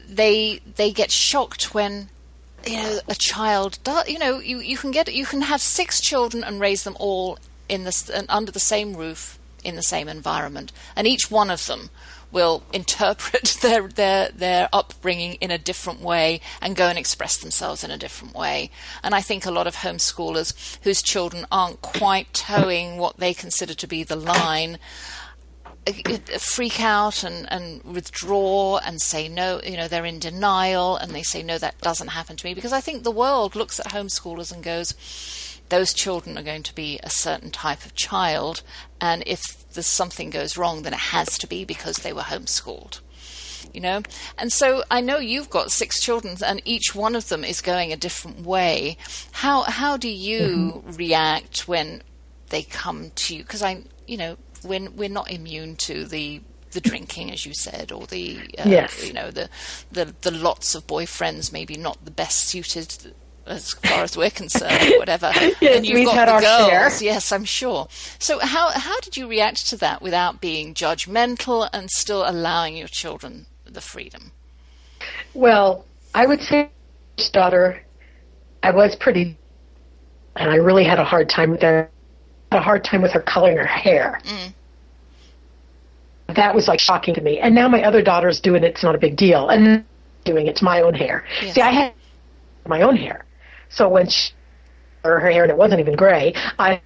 [0.07, 2.09] they they get shocked when
[2.65, 6.01] you know a child does, you know you, you can get you can have six
[6.01, 7.37] children and raise them all
[7.69, 11.89] in the under the same roof in the same environment and each one of them
[12.35, 17.81] will interpret their, their, their upbringing in a different way and go and express themselves
[17.81, 18.69] in a different way.
[19.01, 23.73] And I think a lot of homeschoolers whose children aren't quite toeing what they consider
[23.73, 24.77] to be the line
[25.87, 31.11] uh, freak out and, and withdraw and say no, you know, they're in denial and
[31.11, 32.53] they say, no, that doesn't happen to me.
[32.53, 34.93] Because I think the world looks at homeschoolers and goes,
[35.69, 38.61] those children are going to be a certain type of child,
[39.01, 42.99] and if there's something goes wrong, then it has to be because they were homeschooled.
[43.73, 44.03] You know,
[44.37, 47.91] and so I know you've got six children, and each one of them is going
[47.91, 48.97] a different way.
[49.31, 50.91] How how do you mm-hmm.
[50.91, 52.03] react when
[52.49, 53.43] they come to you?
[53.43, 57.91] Because I, you know, when we're not immune to the the drinking, as you said,
[57.91, 59.05] or the uh, yes.
[59.05, 59.49] you know the,
[59.91, 63.13] the the lots of boyfriends maybe not the best suited
[63.45, 65.31] as far as we're concerned, or whatever.
[65.35, 66.69] yes, and you've got the girls.
[66.69, 67.03] Share.
[67.03, 67.87] Yes, I'm sure.
[68.19, 72.87] So how how did you react to that without being judgmental and still allowing your
[72.87, 74.31] children the freedom?
[75.33, 76.69] Well, I would say,
[77.31, 77.81] daughter,
[78.63, 79.37] I was pretty,
[80.35, 81.89] and I really had a hard time with her.
[82.51, 84.21] A hard time with her coloring her hair.
[84.23, 84.53] Mm.
[86.35, 87.39] That was like shocking to me.
[87.39, 88.67] And now my other daughter's doing it.
[88.67, 89.49] It's not a big deal.
[89.49, 89.83] And
[90.25, 91.25] doing it's my own hair.
[91.41, 91.55] Yes.
[91.55, 91.93] See, I had
[92.67, 93.24] my own hair.
[93.69, 94.31] So when she
[95.03, 96.81] or her hair and it wasn't even gray, I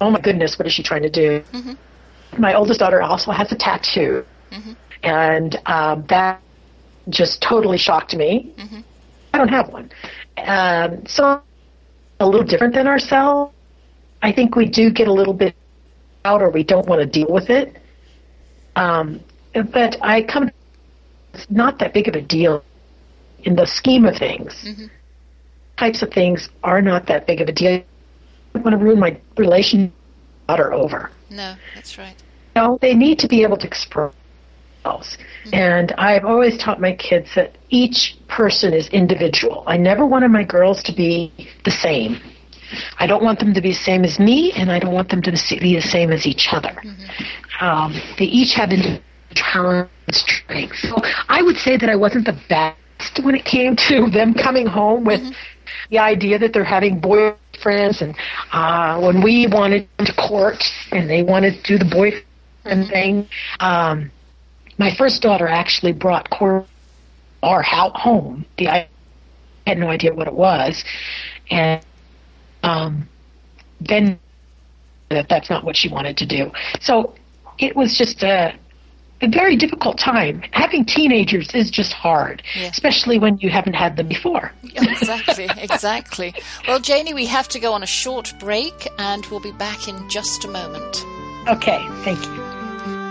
[0.00, 1.42] oh my goodness, what is she trying to do?
[1.52, 2.40] Mm-hmm.
[2.40, 4.72] My oldest daughter also has a tattoo, mm-hmm.
[5.02, 6.40] and um, that
[7.08, 8.54] just totally shocked me.
[8.56, 8.80] Mm-hmm.
[9.32, 9.90] I don't have one,
[10.38, 11.42] um, so
[12.20, 13.52] a little different than ourselves.
[14.22, 15.54] I think we do get a little bit
[16.24, 17.80] out, or we don't want to deal with it.
[18.76, 19.20] Um,
[19.54, 20.50] but I come,
[21.34, 22.62] it's not that big of a deal
[23.44, 24.52] in the scheme of things.
[25.80, 27.72] Types of things are not that big of a deal.
[27.72, 27.84] I
[28.52, 29.90] don't want to ruin my relation
[30.46, 31.10] daughter over.
[31.30, 32.14] No, that's right.
[32.54, 34.12] No, they need to be able to express
[34.82, 35.16] themselves.
[35.16, 35.54] Mm-hmm.
[35.54, 39.64] And I've always taught my kids that each person is individual.
[39.66, 41.32] I never wanted my girls to be
[41.64, 42.20] the same.
[42.98, 45.22] I don't want them to be the same as me, and I don't want them
[45.22, 46.76] to be the same as each other.
[46.84, 47.64] Mm-hmm.
[47.64, 49.02] Um, they each have individual
[49.34, 50.82] talents strengths.
[50.82, 50.96] So
[51.30, 52.76] I would say that I wasn't the best
[53.22, 55.56] when it came to them coming home with mm-hmm
[55.90, 58.14] the idea that they're having boyfriends, and
[58.52, 63.28] uh, when we wanted to court and they wanted to do the boyfriend thing,
[63.60, 64.10] um,
[64.78, 66.66] my first daughter actually brought court
[67.42, 68.44] our house home.
[68.58, 68.88] The I
[69.66, 70.84] had no idea what it was,
[71.50, 71.84] and
[72.62, 73.08] um,
[73.80, 74.18] then
[75.10, 76.50] that that's not what she wanted to do.
[76.80, 77.14] So
[77.58, 78.58] it was just a
[79.22, 80.42] a very difficult time.
[80.52, 82.68] Having teenagers is just hard, yeah.
[82.68, 84.52] especially when you haven't had them before.
[84.62, 86.34] exactly, exactly.
[86.66, 90.08] Well, Janie, we have to go on a short break and we'll be back in
[90.08, 91.04] just a moment.
[91.48, 92.42] Okay, thank you.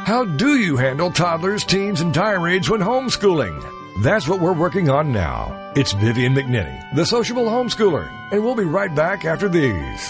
[0.05, 4.03] How do you handle toddlers, teens, and tirades when homeschooling?
[4.03, 5.73] That's what we're working on now.
[5.75, 10.09] It's Vivian McNinney, the sociable homeschooler, and we'll be right back after these.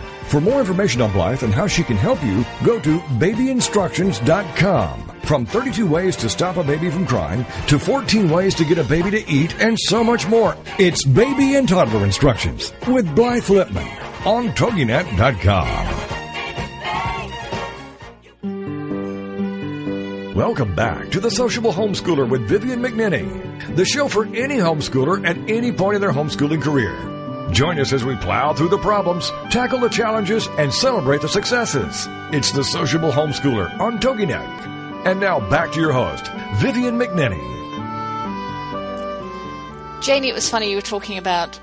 [0.31, 5.11] For more information on Blythe and how she can help you, go to babyinstructions.com.
[5.23, 8.83] From 32 ways to stop a baby from crying to 14 ways to get a
[8.85, 10.55] baby to eat and so much more.
[10.79, 15.97] It's Baby and Toddler Instructions with Blythe Lipman on TogiNet.com.
[20.33, 25.35] Welcome back to the Sociable Homeschooler with Vivian McNinney, the show for any homeschooler at
[25.49, 27.10] any point in their homeschooling career.
[27.51, 32.07] Join us as we plow through the problems, tackle the challenges, and celebrate the successes.
[32.31, 35.05] It's the Sociable Homeschooler on TogiNet.
[35.05, 37.41] And now back to your host, Vivian McNinney.
[40.01, 41.59] Janie, it was funny you were talking about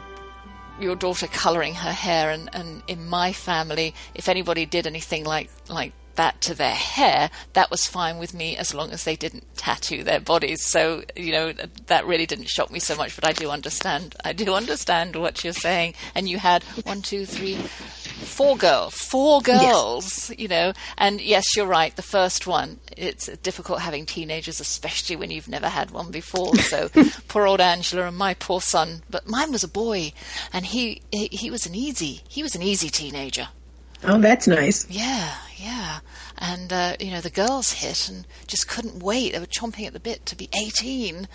[0.78, 5.50] your daughter colouring her hair, and, and in my family, if anybody did anything like
[5.68, 9.44] like that to their hair, that was fine with me as long as they didn't
[9.56, 10.66] tattoo their bodies.
[10.66, 11.52] So, you know,
[11.86, 14.16] that really didn't shock me so much, but I do understand.
[14.24, 15.94] I do understand what you're saying.
[16.16, 20.38] And you had one, two, three, four girls, four girls, yes.
[20.38, 21.94] you know, and yes, you're right.
[21.94, 26.52] The first one, it's difficult having teenagers, especially when you've never had one before.
[26.68, 26.90] So
[27.28, 30.12] poor old Angela and my poor son, but mine was a boy
[30.52, 33.48] and he, he, he was an easy, he was an easy teenager.
[34.04, 34.88] Oh, that's nice.
[34.90, 36.00] Yeah, yeah.
[36.38, 39.32] And, uh, you know, the girls hit and just couldn't wait.
[39.32, 41.26] They were chomping at the bit to be 18.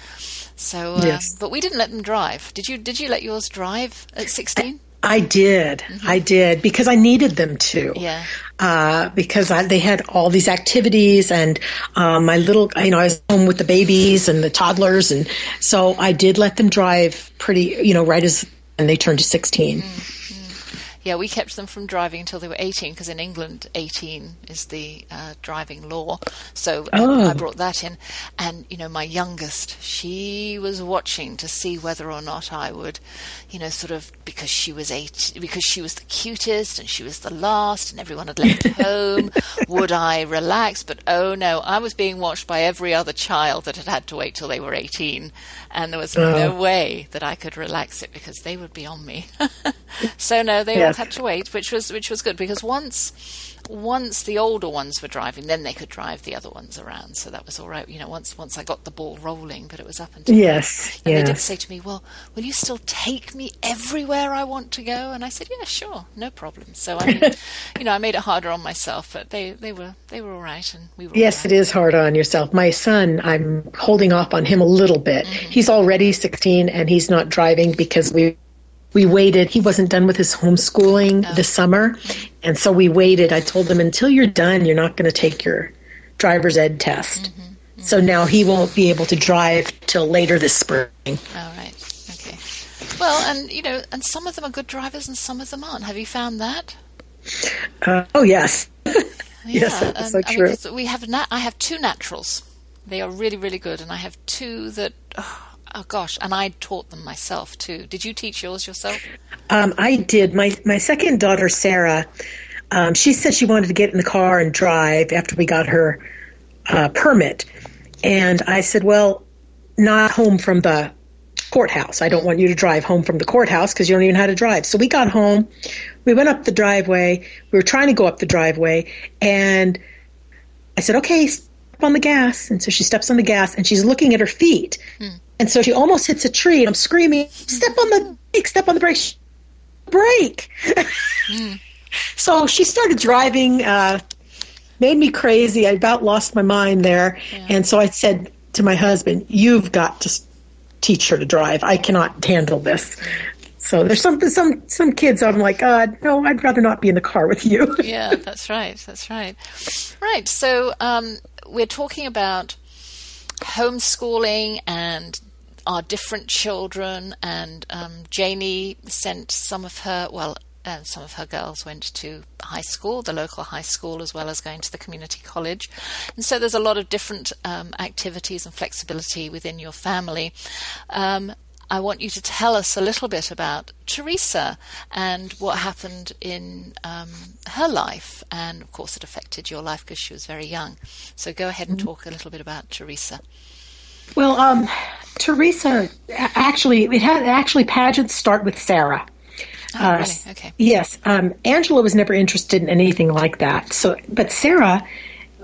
[0.56, 1.36] So, uh, yes.
[1.38, 2.54] but we didn't let them drive.
[2.54, 4.80] Did you, did you let yours drive at 16?
[5.06, 5.80] I did.
[5.80, 6.08] Mm-hmm.
[6.08, 7.92] I did because I needed them to.
[7.98, 8.24] Yeah.
[8.58, 11.60] Uh, because I, they had all these activities and
[11.98, 15.28] um, my little, you know, I was home with the babies and the toddlers, and
[15.60, 19.26] so I did let them drive pretty, you know, right as and they turned to
[19.26, 19.82] 16.
[19.82, 20.23] Mm
[21.04, 24.66] yeah, we kept them from driving until they were 18 because in England 18 is
[24.66, 26.18] the uh, driving law.
[26.54, 27.30] So oh.
[27.30, 27.98] I brought that in.
[28.40, 33.00] And, you know, my youngest, she was watching to see whether or not I would,
[33.50, 37.04] you know, sort of because she was eight, because she was the cutest and she
[37.04, 39.30] was the last and everyone had left home,
[39.68, 40.84] would I relax?
[40.84, 44.16] But oh no, I was being watched by every other child that had had to
[44.16, 45.34] wait till they were 18
[45.72, 46.56] and there was no uh-huh.
[46.56, 49.28] way that I could relax it because they would be on me.
[50.18, 50.98] so no, they yes.
[50.98, 53.14] all had to wait, which was which was good because once
[53.70, 57.16] once the older ones were driving, then they could drive the other ones around.
[57.16, 57.88] So that was all right.
[57.88, 61.02] You know, once once I got the ball rolling, but it was up until yes,
[61.06, 61.28] and yes.
[61.28, 62.04] they did say to me, "Well,
[62.36, 66.06] will you still take me everywhere I want to go?" And I said, "Yeah, sure,
[66.16, 67.22] no problem." So I, mean,
[67.78, 70.42] you know, I made it harder on myself, but they they were they were all
[70.42, 71.16] right, and we were.
[71.16, 71.52] Yes, right.
[71.52, 72.54] it is hard on yourself.
[72.54, 75.26] My son, I'm holding off on him a little bit.
[75.26, 75.50] Mm-hmm.
[75.52, 78.38] He's already 16, and he's not driving because we
[78.94, 79.50] we waited.
[79.50, 81.34] He wasn't done with his homeschooling oh.
[81.34, 81.98] this summer.
[82.44, 83.34] And so we waited.
[83.34, 85.72] I told him, until you're done, you're not going to take your
[86.18, 87.32] driver's ed test.
[87.32, 87.42] Mm-hmm.
[87.42, 87.82] Mm-hmm.
[87.82, 90.90] So now he won't be able to drive till later this spring.
[91.08, 91.74] All right.
[92.12, 92.38] Okay.
[93.00, 95.64] Well, and, you know, and some of them are good drivers and some of them
[95.64, 95.84] aren't.
[95.84, 96.76] Have you found that?
[97.82, 98.70] Uh, oh, yes.
[99.46, 100.48] yes, that's so I true.
[100.48, 102.44] Mean, we have nat- I have two naturals.
[102.86, 103.82] They are really, really good.
[103.82, 104.94] And I have two that.
[105.18, 105.43] Oh,
[105.76, 107.88] Oh gosh, and I taught them myself too.
[107.88, 109.02] Did you teach yours yourself?
[109.50, 110.34] Um, I did.
[110.34, 112.06] My my second daughter, Sarah,
[112.70, 115.68] um, she said she wanted to get in the car and drive after we got
[115.68, 116.00] her
[116.68, 117.46] uh, permit,
[118.04, 119.24] and I said, "Well,
[119.76, 120.92] not home from the
[121.50, 122.04] courthouse.
[122.04, 124.22] I don't want you to drive home from the courthouse because you don't even know
[124.22, 125.48] how to drive." So we got home,
[126.06, 127.28] we went up the driveway.
[127.52, 129.80] We were trying to go up the driveway, and
[130.78, 131.30] I said, "Okay."
[131.82, 134.26] on the gas and so she steps on the gas and she's looking at her
[134.28, 135.18] feet hmm.
[135.40, 138.48] And so she almost hits a tree, and I'm screaming, "Step on the brake!
[138.48, 139.16] Step on the brake!
[139.90, 140.50] Brake!"
[141.30, 141.60] mm.
[142.16, 143.64] So she started driving.
[143.64, 144.00] Uh,
[144.80, 145.68] made me crazy.
[145.68, 147.46] I about lost my mind there, yeah.
[147.50, 150.22] and so I said to my husband, "You've got to
[150.82, 151.64] teach her to drive.
[151.64, 153.00] I cannot handle this."
[153.60, 155.24] So there's some some some kids.
[155.24, 157.76] I'm like, uh, no, I'd rather not be in the car with you.
[157.84, 158.78] yeah, that's right.
[158.86, 159.36] That's right.
[160.02, 160.28] Right.
[160.28, 161.18] So um,
[161.48, 162.56] we're talking about
[163.44, 165.20] homeschooling and
[165.66, 171.26] our different children, and um, Janie sent some of her, well, uh, some of her
[171.26, 174.78] girls went to high school, the local high school, as well as going to the
[174.78, 175.70] community college.
[176.16, 180.34] And so there's a lot of different um, activities and flexibility within your family.
[180.90, 181.34] Um,
[181.70, 184.58] I want you to tell us a little bit about Teresa
[184.92, 187.10] and what happened in um,
[187.52, 188.24] her life.
[188.32, 190.78] And of course, it affected your life because she was very young.
[191.16, 191.88] So go ahead and mm-hmm.
[191.88, 193.22] talk a little bit about Teresa.
[194.16, 194.68] Well, um,
[195.16, 199.06] Teresa, actually, it had actually pageants start with Sarah.
[199.76, 200.32] Oh, uh, really?
[200.32, 200.54] Okay.
[200.58, 203.74] Yes, um, Angela was never interested in anything like that.
[203.74, 204.88] So, but Sarah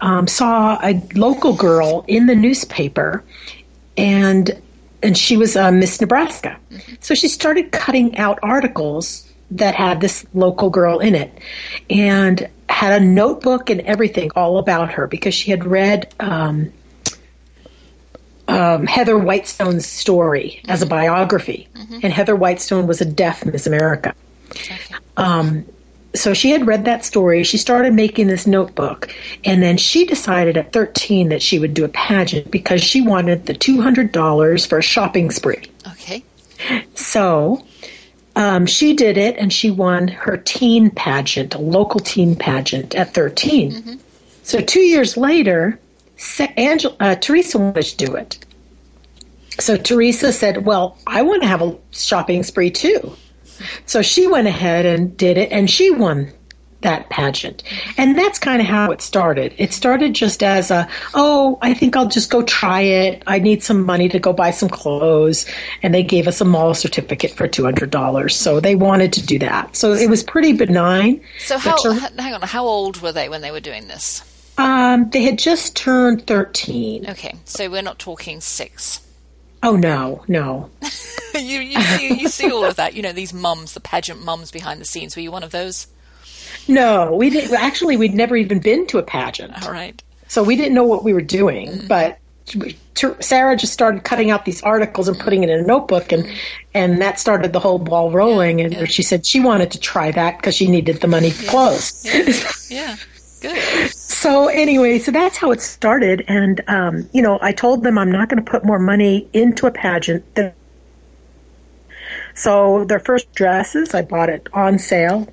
[0.01, 3.23] um, saw a local girl in the newspaper,
[3.97, 4.61] and
[5.01, 6.57] and she was uh, Miss Nebraska.
[6.99, 11.31] So she started cutting out articles that had this local girl in it,
[11.89, 16.71] and had a notebook and everything all about her because she had read um,
[18.47, 21.99] um, Heather Whitestone's story as a biography, mm-hmm.
[22.03, 24.13] and Heather Whitestone was a deaf Miss America.
[25.17, 25.65] Um,
[26.15, 27.43] so she had read that story.
[27.43, 29.13] She started making this notebook,
[29.45, 33.45] and then she decided at 13 that she would do a pageant because she wanted
[33.45, 35.63] the $200 for a shopping spree.
[35.87, 36.23] Okay.
[36.95, 37.63] So
[38.35, 43.13] um, she did it, and she won her teen pageant, a local teen pageant at
[43.13, 43.71] 13.
[43.71, 43.95] Mm-hmm.
[44.43, 45.79] So two years later,
[46.57, 48.43] Angela, uh, Teresa wanted to do it.
[49.59, 53.15] So Teresa said, Well, I want to have a shopping spree too.
[53.85, 56.31] So she went ahead and did it, and she won
[56.81, 57.63] that pageant.
[57.97, 59.53] And that's kind of how it started.
[59.57, 63.23] It started just as a, oh, I think I'll just go try it.
[63.27, 65.45] I need some money to go buy some clothes.
[65.83, 68.31] And they gave us a mall certificate for $200.
[68.31, 69.75] So they wanted to do that.
[69.75, 71.21] So it was pretty benign.
[71.39, 74.23] So how, hang on, how old were they when they were doing this?
[74.57, 77.09] Um, they had just turned 13.
[77.09, 77.35] Okay.
[77.45, 79.01] So we're not talking six.
[79.61, 80.69] Oh no, no.
[81.35, 82.93] you you see you see all of that.
[82.93, 85.15] You know these mums, the pageant mums behind the scenes.
[85.15, 85.87] Were you one of those?
[86.67, 87.55] No, we didn't.
[87.55, 89.65] Actually, we'd never even been to a pageant.
[89.65, 90.01] All right.
[90.27, 91.87] So we didn't know what we were doing, mm-hmm.
[91.87, 92.19] but
[93.19, 96.27] Sarah just started cutting out these articles and putting it in a notebook, and
[96.73, 98.61] and that started the whole ball rolling.
[98.61, 98.85] And yeah.
[98.85, 101.49] she said she wanted to try that because she needed the money for yeah.
[101.49, 102.69] clothes.
[102.69, 102.95] Yeah.
[102.95, 102.95] yeah.
[103.41, 103.93] Good.
[104.19, 108.11] So anyway, so that's how it started, and um, you know, I told them I'm
[108.11, 110.35] not going to put more money into a pageant.
[110.35, 110.51] Than-
[112.35, 115.25] so their first dresses, I bought it on sale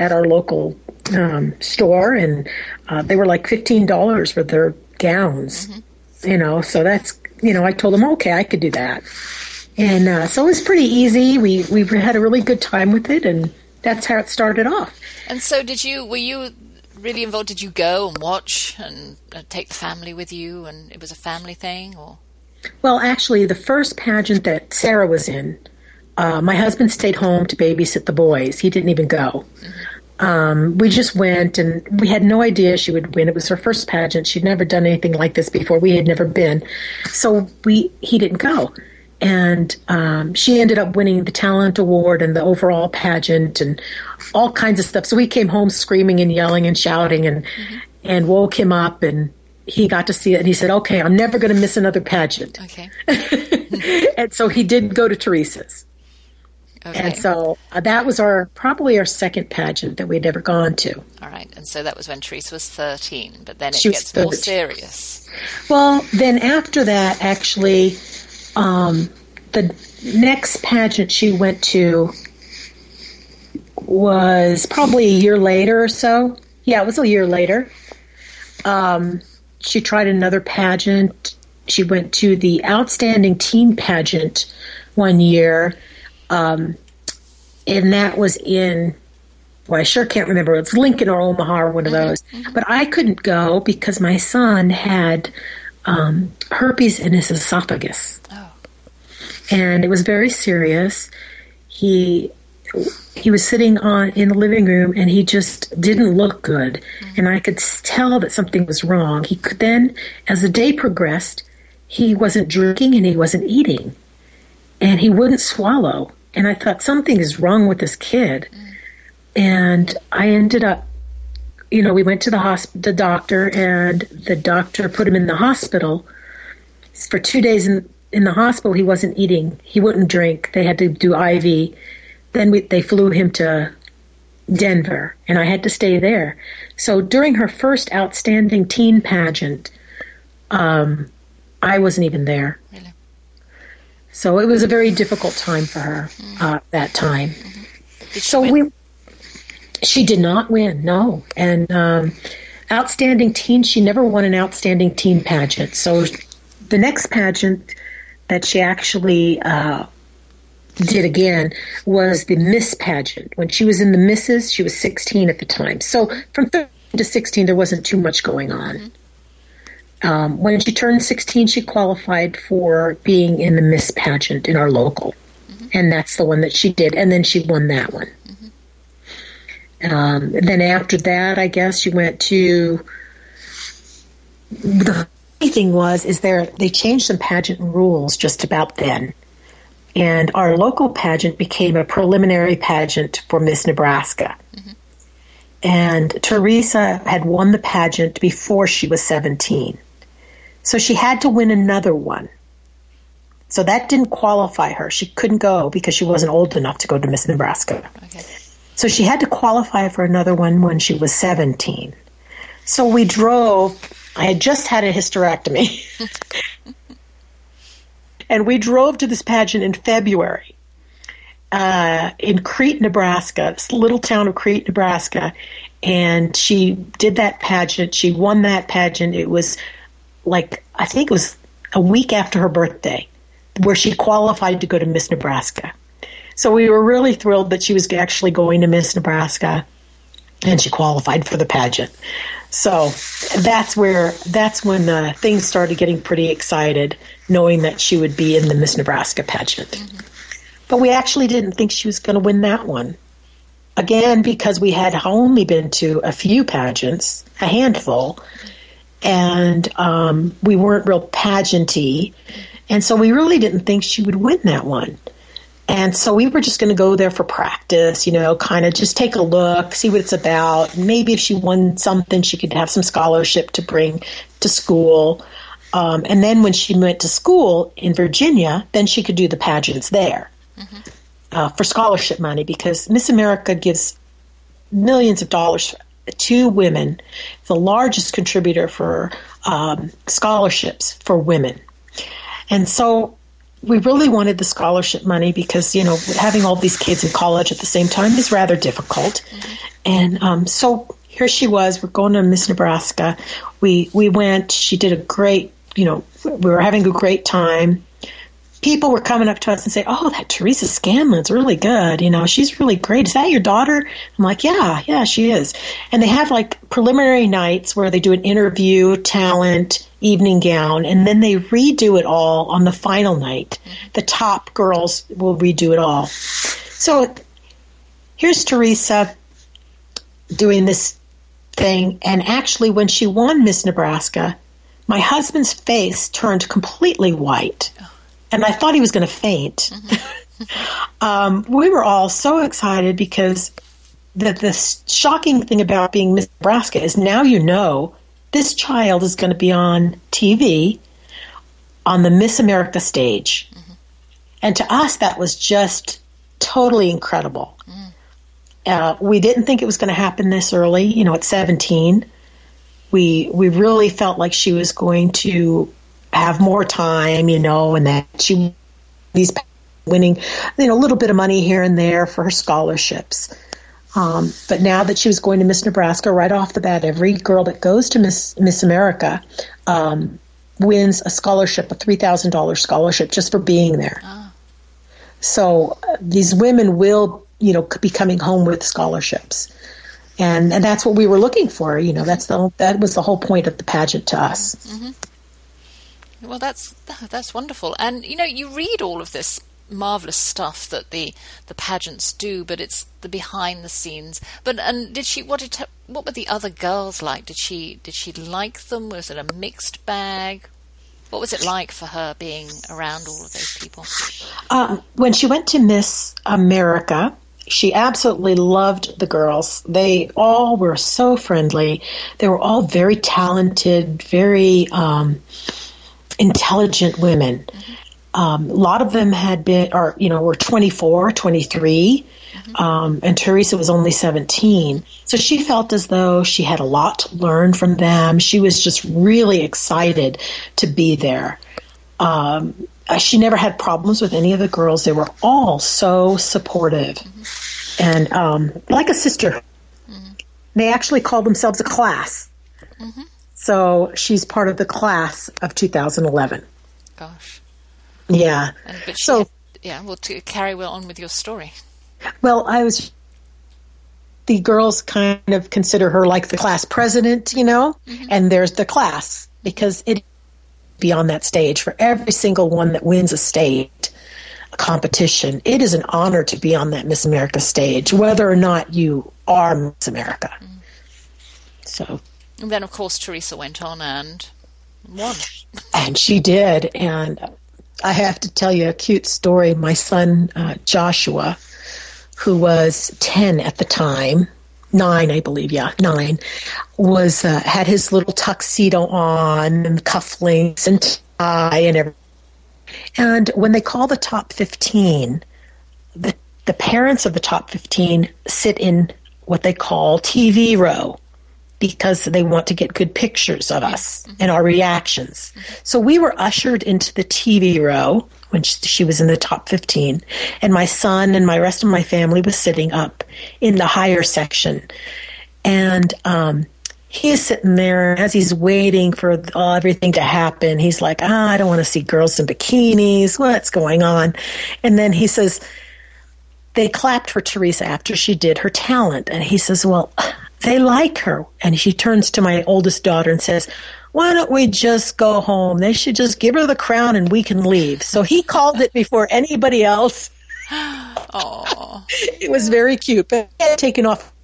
[0.00, 0.76] at our local
[1.16, 2.48] um, store, and
[2.88, 5.68] uh, they were like fifteen dollars for their gowns.
[5.68, 6.30] Mm-hmm.
[6.30, 9.04] You know, so that's you know, I told them okay, I could do that,
[9.78, 11.38] and uh, so it was pretty easy.
[11.38, 14.98] We we had a really good time with it, and that's how it started off.
[15.28, 16.04] And so, did you?
[16.04, 16.52] Were you
[17.02, 17.48] really involved?
[17.48, 21.10] Did you go and watch and uh, take the family with you, and it was
[21.10, 22.18] a family thing, or?
[22.80, 25.58] Well, actually, the first pageant that Sarah was in,
[26.16, 28.58] uh, my husband stayed home to babysit the boys.
[28.58, 29.44] He didn't even go.
[30.20, 33.28] Um, we just went, and we had no idea she would win.
[33.28, 34.28] It was her first pageant.
[34.28, 35.80] She'd never done anything like this before.
[35.80, 36.62] We had never been,
[37.06, 38.72] so we he didn't go
[39.22, 43.80] and um, she ended up winning the talent award and the overall pageant and
[44.34, 45.06] all kinds of stuff.
[45.06, 47.78] So we came home screaming and yelling and shouting and mm-hmm.
[48.02, 49.32] and woke him up and
[49.66, 52.00] he got to see it and he said, "Okay, I'm never going to miss another
[52.00, 52.90] pageant." Okay.
[54.18, 55.86] and so he did go to Teresa's.
[56.84, 56.98] Okay.
[57.00, 60.98] And so uh, that was our probably our second pageant that we'd ever gone to.
[61.22, 64.12] All right, and so that was when Teresa was thirteen, but then it she gets
[64.16, 65.28] more serious.
[65.70, 67.90] Well, then after that, actually,
[68.56, 69.08] um,
[69.52, 69.74] the
[70.14, 72.12] next pageant she went to
[73.76, 76.36] was probably a year later or so.
[76.64, 77.70] Yeah, it was a year later.
[78.64, 79.20] Um,
[79.60, 81.36] she tried another pageant.
[81.66, 84.52] She went to the Outstanding Teen Pageant
[84.94, 85.74] one year,
[86.30, 86.76] um,
[87.66, 88.94] and that was in.
[89.68, 90.56] Well, I sure can't remember.
[90.56, 92.08] It's Lincoln or Omaha or one of mm-hmm.
[92.08, 92.52] those.
[92.52, 95.32] But I couldn't go because my son had
[95.84, 98.20] um, herpes in his esophagus
[99.50, 101.10] and it was very serious.
[101.68, 102.32] He
[103.14, 107.14] he was sitting on in the living room and he just didn't look good mm-hmm.
[107.18, 109.94] and i could tell that something was wrong he could then
[110.28, 111.42] as the day progressed
[111.86, 113.94] he wasn't drinking and he wasn't eating
[114.80, 118.72] and he wouldn't swallow and i thought something is wrong with this kid mm-hmm.
[119.36, 120.86] and i ended up
[121.70, 125.26] you know we went to the hospital the doctor and the doctor put him in
[125.26, 126.06] the hospital
[127.10, 129.58] for two days in in the hospital, he wasn't eating.
[129.62, 130.50] He wouldn't drink.
[130.52, 131.74] They had to do IV.
[132.32, 133.72] Then we, they flew him to
[134.52, 136.36] Denver, and I had to stay there.
[136.76, 139.70] So during her first outstanding teen pageant,
[140.50, 141.10] um,
[141.62, 142.58] I wasn't even there.
[142.72, 142.92] Really?
[144.12, 146.44] So it was a very difficult time for her mm-hmm.
[146.44, 147.30] uh, that time.
[147.30, 148.18] Mm-hmm.
[148.18, 148.52] So win?
[148.52, 148.72] we,
[149.82, 150.84] she did not win.
[150.84, 152.12] No, and um,
[152.70, 155.74] outstanding teen, she never won an outstanding teen pageant.
[155.74, 156.04] So
[156.68, 157.74] the next pageant
[158.32, 159.84] that she actually uh,
[160.76, 161.52] did again
[161.84, 163.30] was the Miss pageant.
[163.36, 165.82] When she was in the Misses, she was 16 at the time.
[165.82, 168.76] So from 13 to 16, there wasn't too much going on.
[168.76, 170.08] Mm-hmm.
[170.08, 174.70] Um, when she turned 16, she qualified for being in the Miss pageant in our
[174.70, 175.14] local.
[175.50, 175.66] Mm-hmm.
[175.74, 176.94] And that's the one that she did.
[176.94, 178.08] And then she won that one.
[178.26, 179.94] Mm-hmm.
[179.94, 182.82] Um, then after that, I guess she went to
[184.50, 185.06] the
[185.48, 189.14] thing was is there they changed some pageant rules just about then.
[189.94, 194.36] And our local pageant became a preliminary pageant for Miss Nebraska.
[194.54, 194.70] Mm-hmm.
[195.62, 199.78] And Teresa had won the pageant before she was 17.
[200.62, 202.28] So she had to win another one.
[203.48, 204.90] So that didn't qualify her.
[204.90, 207.88] She couldn't go because she wasn't old enough to go to Miss Nebraska.
[208.04, 208.24] Okay.
[208.76, 211.94] So she had to qualify for another one when she was 17.
[212.64, 213.78] So we drove.
[214.14, 215.84] I had just had a hysterectomy.
[218.28, 220.54] and we drove to this pageant in February
[221.52, 225.34] uh, in Crete, Nebraska, this little town of Crete, Nebraska.
[225.82, 227.94] And she did that pageant.
[227.94, 229.14] She won that pageant.
[229.14, 229.58] It was
[230.24, 231.36] like, I think it was
[231.74, 233.08] a week after her birthday
[233.62, 235.72] where she qualified to go to Miss Nebraska.
[236.34, 239.66] So we were really thrilled that she was actually going to Miss Nebraska
[240.44, 241.90] and she qualified for the pageant.
[242.52, 242.90] So
[243.40, 246.96] that's where that's when uh, things started getting pretty excited,
[247.26, 249.70] knowing that she would be in the Miss Nebraska pageant.
[249.70, 249.98] Mm-hmm.
[250.68, 252.96] But we actually didn't think she was going to win that one.
[253.76, 258.18] Again, because we had only been to a few pageants, a handful,
[259.02, 262.12] and um, we weren't real pageanty,
[262.68, 264.98] and so we really didn't think she would win that one.
[265.72, 268.74] And so we were just going to go there for practice, you know, kind of
[268.74, 270.76] just take a look, see what it's about.
[270.76, 274.02] Maybe if she won something, she could have some scholarship to bring
[274.40, 275.24] to school.
[275.72, 279.38] Um, and then when she went to school in Virginia, then she could do the
[279.38, 280.90] pageants there mm-hmm.
[281.32, 283.98] uh, for scholarship money because Miss America gives
[284.70, 285.74] millions of dollars
[286.18, 287.00] to women,
[287.46, 289.10] the largest contributor for
[289.46, 291.58] um, scholarships for women.
[292.50, 293.16] And so
[293.62, 297.52] we really wanted the scholarship money because you know having all these kids in college
[297.52, 299.66] at the same time is rather difficult, mm-hmm.
[299.84, 301.82] and um, so here she was.
[301.82, 303.16] We're going to Miss Nebraska.
[303.60, 304.52] We we went.
[304.52, 305.52] She did a great.
[305.74, 307.84] You know, we were having a great time
[308.62, 312.00] people were coming up to us and say, "Oh, that Teresa Scanlan's really good.
[312.00, 313.08] You know, she's really great.
[313.08, 313.76] Is that your daughter?"
[314.18, 315.52] I'm like, "Yeah, yeah, she is."
[315.90, 321.06] And they have like preliminary nights where they do an interview, talent, evening gown, and
[321.06, 323.58] then they redo it all on the final night.
[323.94, 326.06] The top girls will redo it all.
[326.06, 327.14] So
[328.16, 329.14] here's Teresa
[330.34, 330.98] doing this
[331.52, 334.36] thing, and actually, when she won Miss Nebraska,
[334.86, 337.70] my husband's face turned completely white
[338.32, 339.70] and I thought he was going to faint.
[339.72, 340.44] Mm-hmm.
[341.06, 343.52] um, we were all so excited because
[344.16, 344.52] the, the
[344.90, 347.94] shocking thing about being Miss Nebraska is now you know
[348.32, 350.78] this child is going to be on TV
[351.86, 353.48] on the Miss America stage.
[353.50, 353.72] Mm-hmm.
[354.42, 356.00] And to us, that was just
[356.38, 357.58] totally incredible.
[357.66, 357.92] Mm.
[358.64, 362.04] Uh, we didn't think it was going to happen this early, you know, at 17.
[362.90, 365.72] We, we really felt like she was going to
[366.12, 368.54] have more time, you know, and that she
[369.12, 369.32] these
[369.84, 370.16] winning,
[370.58, 373.34] you know, a little bit of money here and there for her scholarships.
[373.94, 377.12] Um, but now that she was going to Miss Nebraska right off the bat, every
[377.12, 379.22] girl that goes to Miss Miss America
[379.66, 380.18] um,
[380.58, 384.00] wins a scholarship, a three thousand dollars scholarship, just for being there.
[384.02, 384.32] Oh.
[385.20, 389.54] So uh, these women will, you know, be coming home with scholarships,
[390.18, 391.78] and and that's what we were looking for.
[391.78, 394.54] You know, that's the that was the whole point of the pageant to us.
[394.66, 396.28] Mm-hmm.
[396.28, 396.72] Well, that's
[397.10, 399.38] that's wonderful, and you know, you read all of this
[399.72, 401.14] marvelous stuff that the
[401.46, 404.20] the pageants do, but it's the behind the scenes.
[404.44, 405.22] But and did she?
[405.22, 405.56] What did
[405.86, 407.26] what were the other girls like?
[407.26, 408.88] Did she did she like them?
[408.88, 410.48] Was it a mixed bag?
[411.10, 413.84] What was it like for her being around all of those people?
[414.48, 417.14] Um, when she went to Miss America,
[417.46, 419.62] she absolutely loved the girls.
[419.68, 421.82] They all were so friendly.
[422.16, 424.68] They were all very talented, very.
[424.72, 425.20] Um,
[426.18, 427.44] intelligent women.
[428.14, 432.06] Um, a lot of them had been, or, you know, were 24, 23,
[432.54, 434.84] um, and Teresa was only 17.
[435.04, 438.18] So she felt as though she had a lot to learn from them.
[438.18, 440.18] She was just really excited
[440.56, 441.38] to be there.
[441.98, 444.84] Um, uh, she never had problems with any of the girls.
[444.84, 447.82] They were all so supportive mm-hmm.
[447.82, 449.42] and um, like a sister.
[449.90, 450.12] Mm-hmm.
[450.54, 452.28] They actually called themselves a class.
[452.80, 453.02] Mm-hmm.
[453.34, 456.44] So she's part of the class of 2011.
[456.96, 457.41] Gosh.
[458.08, 458.50] Yeah.
[458.66, 459.28] And, but she, so
[459.62, 461.52] yeah, well, to carry well on with your story.
[462.20, 462.92] Well, I was.
[464.26, 468.04] The girls kind of consider her like the class president, you know, mm-hmm.
[468.08, 470.04] and there's the class because it
[470.78, 473.90] be on that stage for every single won that wins a state
[474.52, 475.42] a competition.
[475.44, 479.10] It is an honor to be on that Miss America stage, whether or not you
[479.26, 480.30] are Miss America.
[480.40, 480.48] Mm.
[481.64, 482.00] So
[482.42, 484.28] and then, of course, Teresa went on and
[484.84, 485.14] one.
[485.72, 486.70] And she did.
[486.74, 487.20] And
[487.82, 489.54] I have to tell you a cute story.
[489.54, 491.36] My son, uh, Joshua,
[492.16, 494.28] who was 10 at the time,
[494.72, 496.18] nine, I believe, yeah, nine,
[496.76, 501.98] was uh, had his little tuxedo on and cufflinks and tie and everything.
[502.96, 505.22] And when they call the top 15,
[505.96, 506.14] the,
[506.46, 508.90] the parents of the top 15 sit in
[509.24, 510.98] what they call TV row
[511.62, 514.16] because they want to get good pictures of us mm-hmm.
[514.18, 515.32] and our reactions.
[515.62, 520.00] So we were ushered into the TV row when she was in the top 15
[520.42, 523.04] and my son and my rest of my family was sitting up
[523.40, 524.60] in the higher section.
[525.44, 526.46] And um,
[526.88, 530.58] he's sitting there as he's waiting for all, everything to happen.
[530.58, 533.20] He's like ah, i don't want to see girls in bikinis.
[533.20, 534.16] What's going on?
[534.64, 535.38] And then he says
[536.54, 539.10] they clapped for teresa after she did her talent.
[539.12, 539.92] And he says well
[540.42, 543.48] they like her and she turns to my oldest daughter and says
[543.92, 545.58] why don't we just go home?
[545.58, 547.82] They should just give her the crown and we can leave.
[547.82, 550.10] So he called it before anybody else.
[551.14, 553.08] Oh, it was very cute.
[553.10, 554.14] But he had taken off,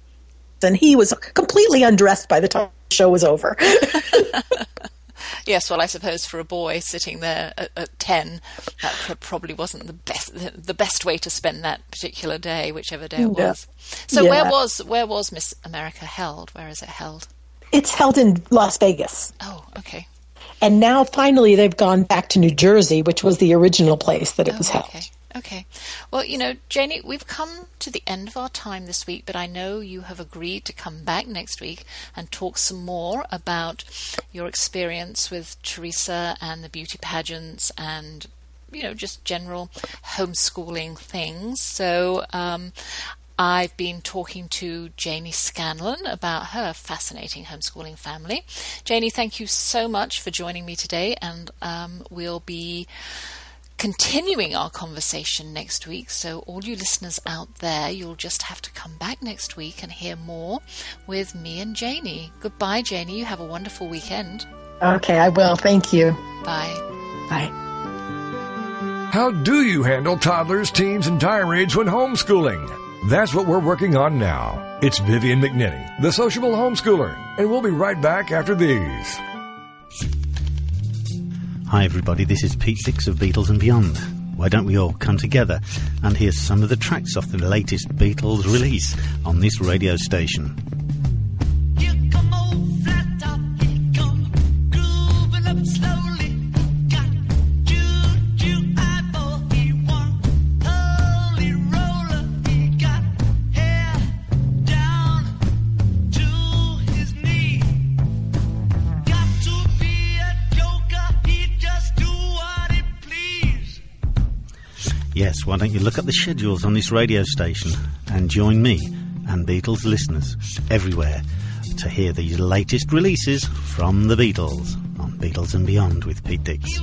[0.63, 3.55] and he was completely undressed by the time the show was over.
[5.45, 8.41] yes, well, I suppose for a boy sitting there at, at ten,
[8.81, 13.23] that probably wasn't the best the best way to spend that particular day, whichever day
[13.23, 13.67] it was.
[14.07, 14.29] So, yeah.
[14.29, 16.51] where was where was Miss America held?
[16.51, 17.27] Where is it held?
[17.71, 19.33] It's held in Las Vegas.
[19.41, 20.07] Oh, okay.
[20.61, 24.47] And now finally they've gone back to New Jersey, which was the original place that
[24.47, 24.85] it oh, was held.
[24.85, 25.01] Okay.
[25.35, 25.65] Okay.
[26.09, 29.35] Well, you know, Janie, we've come to the end of our time this week, but
[29.35, 31.83] I know you have agreed to come back next week
[32.15, 33.83] and talk some more about
[34.31, 38.25] your experience with Teresa and the beauty pageants and
[38.71, 39.69] you know, just general
[40.15, 41.61] homeschooling things.
[41.61, 42.71] So um,
[43.37, 48.45] I've been talking to Janie Scanlan about her fascinating homeschooling family.
[48.83, 52.87] Janie, thank you so much for joining me today, and um, we'll be
[53.79, 56.11] continuing our conversation next week.
[56.11, 59.91] So, all you listeners out there, you'll just have to come back next week and
[59.91, 60.59] hear more
[61.07, 62.31] with me and Janie.
[62.41, 63.17] Goodbye, Janie.
[63.17, 64.45] You have a wonderful weekend.
[64.81, 65.55] Okay, I will.
[65.55, 66.11] Thank you.
[66.43, 66.75] Bye.
[67.29, 67.49] Bye.
[69.11, 73.09] How do you handle toddlers, teens, and tirades when homeschooling?
[73.09, 74.77] That's what we're working on now.
[74.81, 80.18] It's Vivian McNinney, the sociable homeschooler, and we'll be right back after these.
[81.69, 83.95] Hi, everybody, this is Pete Six of Beatles and Beyond.
[84.35, 85.59] Why don't we all come together
[86.01, 90.78] and hear some of the tracks off the latest Beatles release on this radio station?
[115.59, 117.69] Don't you look at the schedules on this radio station
[118.13, 118.79] and join me
[119.27, 120.37] and Beatles listeners
[120.71, 121.21] everywhere
[121.77, 126.79] to hear the latest releases from the Beatles on Beatles and Beyond with Pete Dix.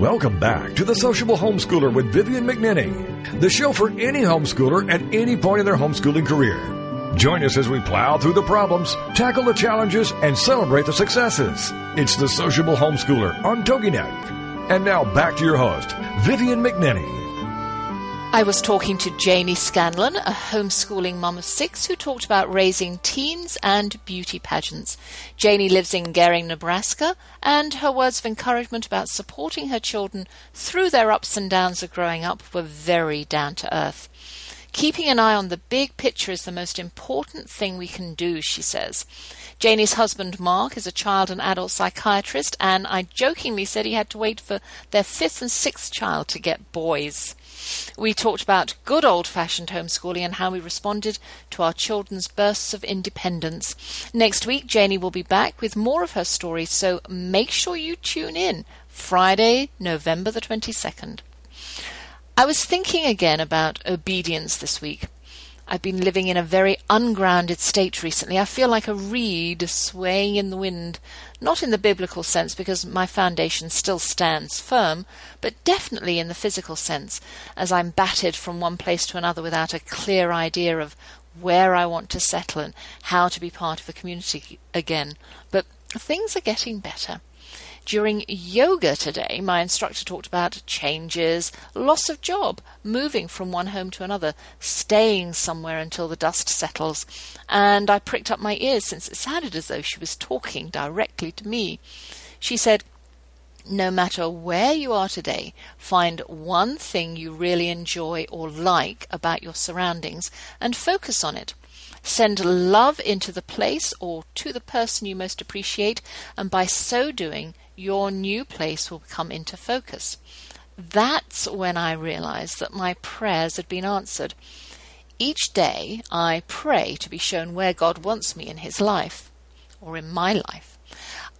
[0.00, 5.00] Welcome back to the Sociable Homeschooler with Vivian McNinney, the show for any homeschooler at
[5.14, 6.79] any point in their homeschooling career.
[7.20, 11.70] Join us as we plow through the problems, tackle the challenges, and celebrate the successes.
[11.98, 14.70] It's the Sociable Homeschooler on TogiNet.
[14.70, 17.20] And now back to your host, Vivian McNinney.
[18.32, 22.96] I was talking to Janie Scanlan, a homeschooling mum of six who talked about raising
[23.02, 24.96] teens and beauty pageants.
[25.36, 30.88] Janie lives in Gering, Nebraska, and her words of encouragement about supporting her children through
[30.88, 34.08] their ups and downs of growing up were very down to earth.
[34.72, 38.40] Keeping an eye on the big picture is the most important thing we can do,
[38.40, 39.04] she says.
[39.58, 44.08] Janie's husband, Mark, is a child and adult psychiatrist, and I jokingly said he had
[44.10, 44.60] to wait for
[44.90, 47.34] their fifth and sixth child to get boys.
[47.98, 51.18] We talked about good old fashioned homeschooling and how we responded
[51.50, 53.74] to our children's bursts of independence.
[54.14, 57.96] Next week, Janie will be back with more of her story, so make sure you
[57.96, 61.18] tune in Friday, November the 22nd.
[62.40, 65.08] I was thinking again about obedience this week.
[65.68, 68.38] I've been living in a very ungrounded state recently.
[68.38, 71.00] I feel like a reed swaying in the wind,
[71.38, 75.04] not in the biblical sense because my foundation still stands firm,
[75.42, 77.20] but definitely in the physical sense,
[77.58, 80.96] as I'm battered from one place to another without a clear idea of
[81.38, 82.72] where I want to settle and
[83.02, 85.18] how to be part of a community again.
[85.50, 87.20] But things are getting better.
[87.90, 93.90] During yoga today, my instructor talked about changes, loss of job, moving from one home
[93.90, 97.04] to another, staying somewhere until the dust settles,
[97.48, 101.32] and I pricked up my ears since it sounded as though she was talking directly
[101.32, 101.80] to me.
[102.38, 102.84] She said,
[103.68, 109.42] no matter where you are today, find one thing you really enjoy or like about
[109.42, 110.30] your surroundings
[110.60, 111.54] and focus on it.
[112.04, 116.00] Send love into the place or to the person you most appreciate,
[116.36, 120.18] and by so doing, your new place will come into focus.
[120.76, 124.34] That's when I realized that my prayers had been answered.
[125.18, 129.30] Each day I pray to be shown where God wants me in His life,
[129.80, 130.78] or in my life.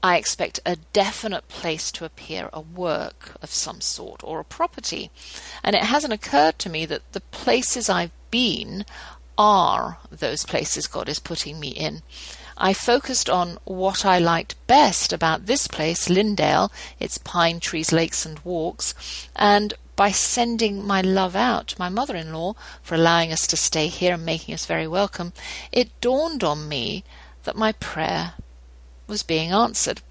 [0.03, 5.11] I expect a definite place to appear, a work of some sort, or a property.
[5.63, 8.87] And it hasn't occurred to me that the places I've been
[9.37, 12.03] are those places God is putting me in.
[12.63, 18.27] I focused on what I liked best about this place, Lindale, its pine trees, lakes,
[18.27, 18.95] and walks,
[19.35, 23.57] and by sending my love out to my mother in law for allowing us to
[23.57, 25.33] stay here and making us very welcome,
[25.73, 27.03] it dawned on me
[27.45, 28.35] that my prayer
[29.07, 30.03] was being answered.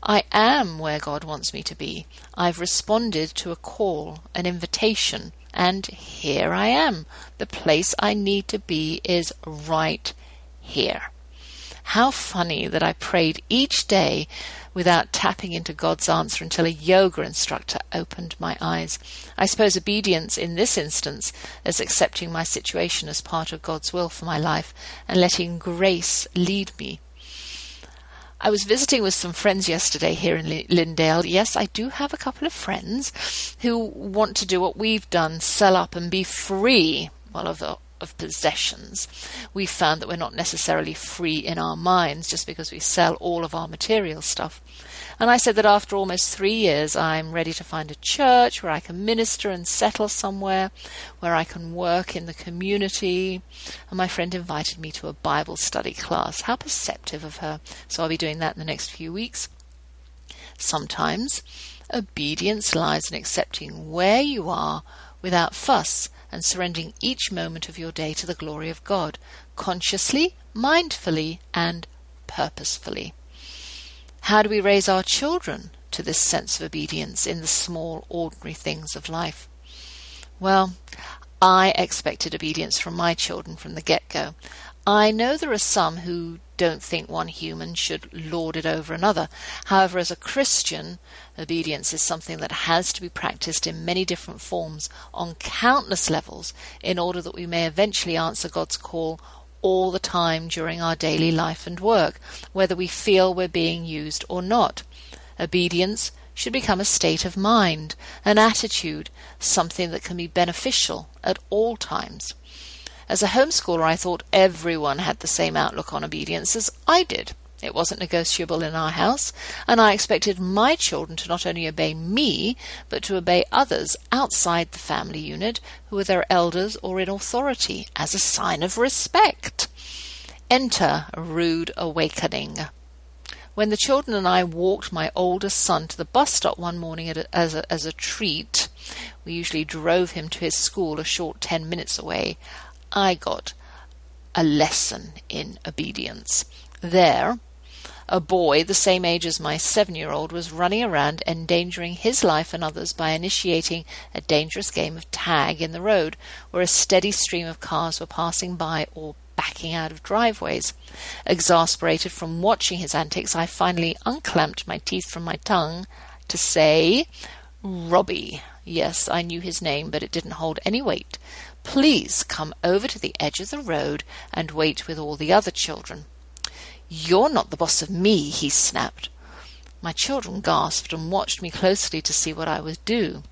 [0.00, 2.06] I am where God wants me to be.
[2.34, 7.06] I've responded to a call, an invitation, and here I am.
[7.38, 10.12] The place I need to be is right
[10.60, 11.10] here.
[11.90, 14.28] How funny that I prayed each day
[14.74, 18.98] without tapping into God's answer until a yoga instructor opened my eyes.
[19.38, 21.32] I suppose obedience in this instance
[21.64, 24.74] is accepting my situation as part of God's will for my life
[25.08, 27.00] and letting grace lead me
[28.38, 31.24] I was visiting with some friends yesterday here in Lindale.
[31.24, 35.40] Yes, I do have a couple of friends who want to do what we've done,
[35.40, 39.08] sell up and be free, well, of, possessions.
[39.52, 43.44] We've found that we're not necessarily free in our minds just because we sell all
[43.44, 44.60] of our material stuff.
[45.18, 48.72] And I said that after almost three years, I'm ready to find a church where
[48.72, 50.70] I can minister and settle somewhere,
[51.20, 53.42] where I can work in the community.
[53.88, 56.42] And my friend invited me to a Bible study class.
[56.42, 57.60] How perceptive of her.
[57.88, 59.48] So I'll be doing that in the next few weeks.
[60.58, 61.42] Sometimes
[61.92, 64.82] obedience lies in accepting where you are
[65.22, 69.18] without fuss and surrendering each moment of your day to the glory of God,
[69.54, 71.86] consciously, mindfully, and
[72.26, 73.14] purposefully.
[74.22, 78.54] How do we raise our children to this sense of obedience in the small, ordinary
[78.54, 79.48] things of life?
[80.40, 80.74] Well,
[81.40, 84.34] I expected obedience from my children from the get go.
[84.86, 89.28] I know there are some who don't think one human should lord it over another.
[89.66, 90.98] However, as a Christian,
[91.38, 96.52] obedience is something that has to be practiced in many different forms on countless levels
[96.82, 99.20] in order that we may eventually answer God's call
[99.62, 102.20] all the time during our daily life and work,
[102.52, 104.82] whether we feel we're being used or not.
[105.40, 111.38] Obedience should become a state of mind, an attitude, something that can be beneficial at
[111.50, 112.34] all times.
[113.08, 117.32] As a homeschooler, I thought everyone had the same outlook on obedience as I did.
[117.62, 119.32] It wasn't negotiable in our house,
[119.66, 122.56] and I expected my children to not only obey me,
[122.90, 127.88] but to obey others outside the family unit who were their elders or in authority
[127.96, 129.68] as a sign of respect.
[130.50, 132.58] Enter a rude awakening.
[133.54, 137.08] When the children and I walked my oldest son to the bus stop one morning
[137.32, 138.68] as, a, as a treat,
[139.24, 142.36] we usually drove him to his school a short ten minutes away,
[142.92, 143.54] I got
[144.34, 146.44] a lesson in obedience.
[146.82, 147.38] There,
[148.08, 152.22] a boy the same age as my seven year old was running around endangering his
[152.22, 153.84] life and others by initiating
[154.14, 156.16] a dangerous game of tag in the road
[156.50, 160.72] where a steady stream of cars were passing by or backing out of driveways.
[161.26, 165.86] Exasperated from watching his antics, I finally unclamped my teeth from my tongue
[166.28, 167.06] to say,
[167.62, 168.42] Robbie.
[168.64, 171.18] Yes, I knew his name, but it didn't hold any weight.
[171.62, 174.02] Please come over to the edge of the road
[174.32, 176.06] and wait with all the other children.
[176.88, 179.08] You're not the boss of me, he snapped.
[179.82, 183.22] My children gasped and watched me closely to see what I would do.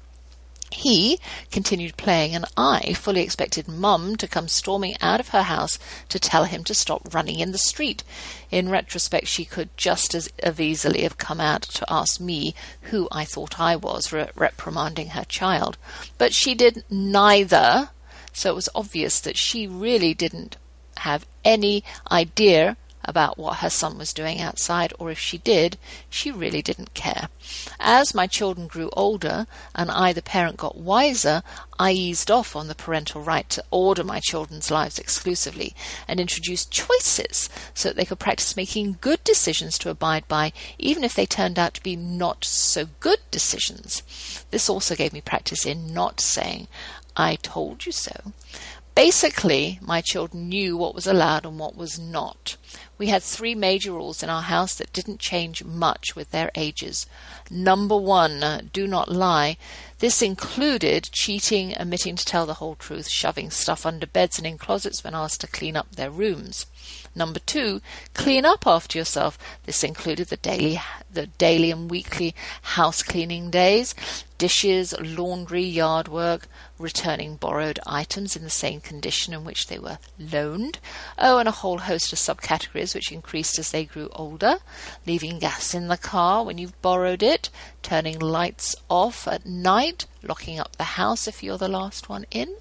[0.72, 1.20] He
[1.52, 5.78] continued playing, and I fully expected Mum to come storming out of her house
[6.08, 8.02] to tell him to stop running in the street.
[8.50, 10.28] In retrospect, she could just as
[10.58, 12.56] easily have come out to ask me
[12.90, 15.78] who I thought I was for reprimanding her child.
[16.18, 17.90] But she did neither,
[18.32, 20.56] so it was obvious that she really didn't
[20.98, 22.76] have any idea
[23.06, 25.76] about what her son was doing outside, or if she did,
[26.08, 27.28] she really didn't care.
[27.78, 31.42] As my children grew older and I, the parent, got wiser,
[31.78, 35.74] I eased off on the parental right to order my children's lives exclusively
[36.06, 41.04] and introduced choices so that they could practice making good decisions to abide by, even
[41.04, 44.02] if they turned out to be not so good decisions.
[44.50, 46.68] This also gave me practice in not saying,
[47.16, 48.32] I told you so.
[48.94, 52.56] Basically, my children knew what was allowed and what was not.
[52.96, 57.06] We had three major rules in our house that didn't change much with their ages.
[57.50, 59.56] Number one, uh, do not lie.
[59.98, 64.58] This included cheating, omitting to tell the whole truth, shoving stuff under beds and in
[64.58, 66.66] closets when asked to clean up their rooms.
[67.16, 67.80] Number two,
[68.12, 69.38] clean up after yourself.
[69.66, 70.80] This included the daily,
[71.12, 73.94] the daily and weekly house cleaning days,
[74.36, 79.98] dishes, laundry, yard work, returning borrowed items in the same condition in which they were
[80.18, 80.80] loaned.
[81.16, 84.56] Oh, and a whole host of subcategories which increased as they grew older.
[85.06, 87.48] Leaving gas in the car when you've borrowed it,
[87.82, 92.56] turning lights off at night, locking up the house if you're the last one in.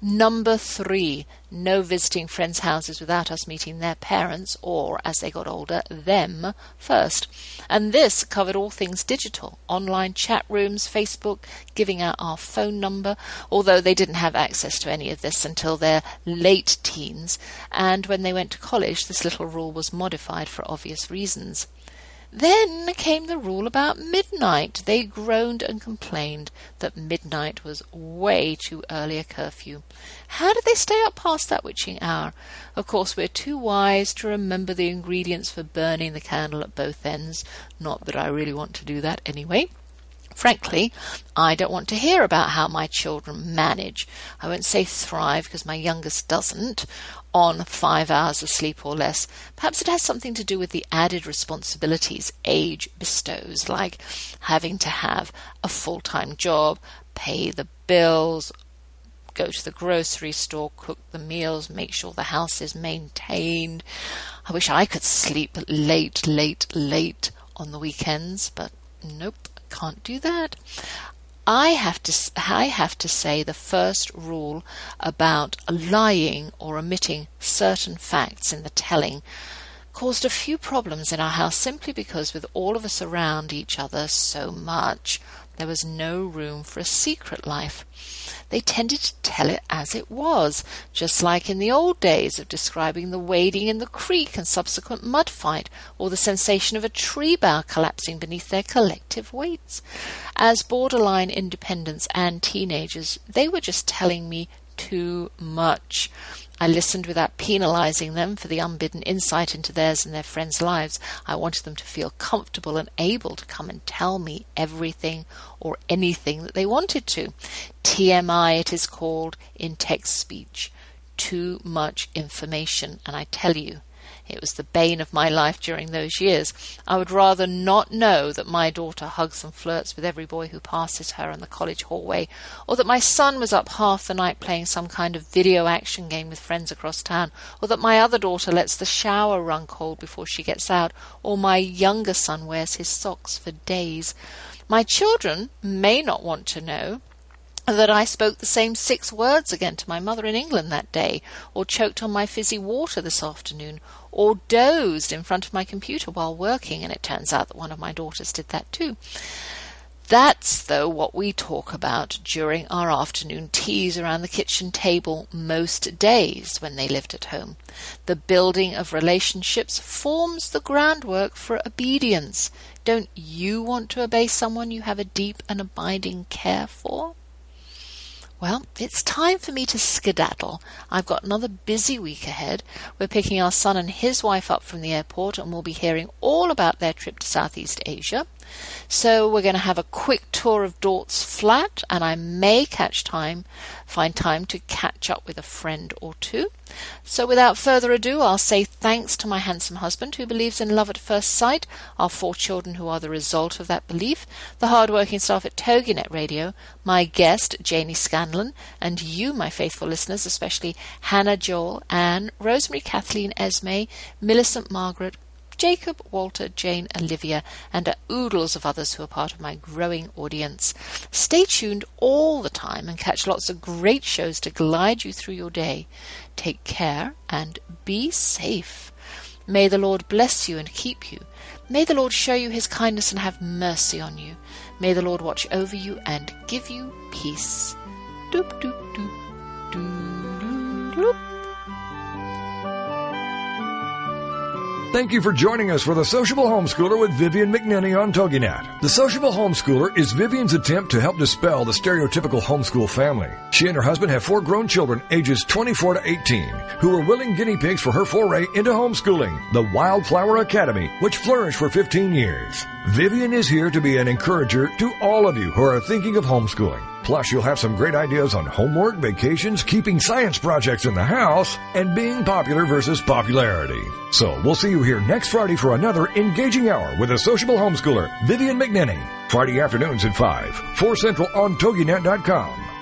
[0.00, 5.46] Number three, no visiting friends' houses without us meeting their parents or, as they got
[5.46, 7.26] older, them first.
[7.68, 11.40] And this covered all things digital online chat rooms, Facebook,
[11.74, 13.16] giving out our phone number,
[13.50, 17.38] although they didn't have access to any of this until their late teens.
[17.70, 21.66] And when they went to college, this little rule was modified for obvious reasons.
[22.36, 24.82] Then came the rule about midnight.
[24.86, 29.82] They groaned and complained that midnight was way too early a curfew.
[30.26, 32.32] How did they stay up past that witching hour?
[32.74, 37.06] Of course, we're too wise to remember the ingredients for burning the candle at both
[37.06, 37.44] ends.
[37.78, 39.68] Not that I really want to do that anyway.
[40.34, 40.92] Frankly,
[41.36, 44.08] I don't want to hear about how my children manage.
[44.42, 46.84] I won't say thrive because my youngest doesn't
[47.34, 49.26] on five hours of sleep or less.
[49.56, 53.98] Perhaps it has something to do with the added responsibilities age bestows, like
[54.40, 55.32] having to have
[55.62, 56.78] a full time job,
[57.14, 58.52] pay the bills,
[59.34, 63.82] go to the grocery store, cook the meals, make sure the house is maintained.
[64.48, 68.70] I wish I could sleep late, late, late on the weekends, but
[69.04, 70.56] nope, can't do that.
[71.46, 74.64] I have to I have to say the first rule
[74.98, 79.22] about lying or omitting certain facts in the telling
[79.92, 83.78] caused a few problems in our house simply because with all of us around each
[83.78, 85.20] other so much
[85.56, 87.84] there was no room for a secret life.
[88.50, 92.48] They tended to tell it as it was, just like in the old days of
[92.48, 96.88] describing the wading in the creek and subsequent mud fight, or the sensation of a
[96.88, 99.82] tree bough collapsing beneath their collective weights.
[100.36, 106.10] As borderline independents and teenagers, they were just telling me too much.
[106.60, 111.00] I listened without penalizing them for the unbidden insight into theirs and their friends' lives.
[111.26, 115.26] I wanted them to feel comfortable and able to come and tell me everything
[115.58, 117.32] or anything that they wanted to.
[117.82, 120.72] TMI, it is called in text speech.
[121.16, 123.00] Too much information.
[123.04, 123.80] And I tell you,
[124.26, 126.54] it was the bane of my life during those years.
[126.88, 130.60] I would rather not know that my daughter hugs and flirts with every boy who
[130.60, 132.28] passes her in the college hallway,
[132.66, 136.08] or that my son was up half the night playing some kind of video action
[136.08, 139.98] game with friends across town, or that my other daughter lets the shower run cold
[139.98, 144.14] before she gets out, or my younger son wears his socks for days.
[144.68, 147.02] My children may not want to know,
[147.66, 151.22] that I spoke the same six words again to my mother in England that day,
[151.54, 153.80] or choked on my fizzy water this afternoon,
[154.14, 157.72] or dozed in front of my computer while working, and it turns out that one
[157.72, 158.96] of my daughters did that too.
[160.06, 165.98] That's, though, what we talk about during our afternoon teas around the kitchen table most
[165.98, 167.56] days when they lived at home.
[168.06, 172.50] The building of relationships forms the groundwork for obedience.
[172.84, 177.14] Don't you want to obey someone you have a deep and abiding care for?
[178.40, 180.60] Well, it's time for me to skedaddle.
[180.90, 182.62] I've got another busy week ahead.
[182.98, 186.10] We're picking our son and his wife up from the airport, and we'll be hearing
[186.20, 188.26] all about their trip to Southeast Asia.
[188.88, 193.02] So we're going to have a quick tour of Dort's flat, and I may catch
[193.02, 193.44] time,
[193.86, 196.48] find time to catch up with a friend or two.
[197.02, 200.90] So without further ado, I'll say thanks to my handsome husband who believes in love
[200.90, 201.66] at first sight,
[201.98, 204.26] our four children who are the result of that belief,
[204.58, 210.26] the hard-working staff at TogiNet Radio, my guest, Janie Scanlan, and you, my faithful listeners,
[210.26, 213.84] especially Hannah Joel, Anne, Rosemary Kathleen Esme,
[214.20, 215.16] Millicent Margaret,
[215.56, 217.42] Jacob, Walter, Jane, Olivia,
[217.72, 220.74] and oodles of others who are part of my growing audience.
[221.10, 225.34] Stay tuned all the time and catch lots of great shows to glide you through
[225.34, 225.86] your day.
[226.36, 228.92] Take care and be safe.
[229.46, 231.18] May the Lord bless you and keep you.
[231.68, 234.36] May the Lord show you his kindness and have mercy on you.
[234.80, 237.74] May the Lord watch over you and give you peace.
[238.32, 241.33] Doop, doop, doop, doop, doop.
[244.94, 248.80] Thank you for joining us for the Sociable Homeschooler with Vivian McNinney on TogiNet.
[248.80, 253.28] The Sociable Homeschooler is Vivian's attempt to help dispel the stereotypical homeschool family.
[253.50, 257.34] She and her husband have four grown children ages 24 to 18 who are willing
[257.34, 262.64] guinea pigs for her foray into homeschooling, the Wildflower Academy, which flourished for 15 years.
[262.90, 266.24] Vivian is here to be an encourager to all of you who are thinking of
[266.24, 266.93] homeschooling.
[267.04, 271.56] Plus, you'll have some great ideas on homework, vacations, keeping science projects in the house,
[271.74, 273.82] and being popular versus popularity.
[274.10, 278.10] So, we'll see you here next Friday for another engaging hour with a sociable homeschooler,
[278.26, 279.00] Vivian McNinney.
[279.28, 282.73] Friday afternoons at 5, 4 Central on TogiNet.com.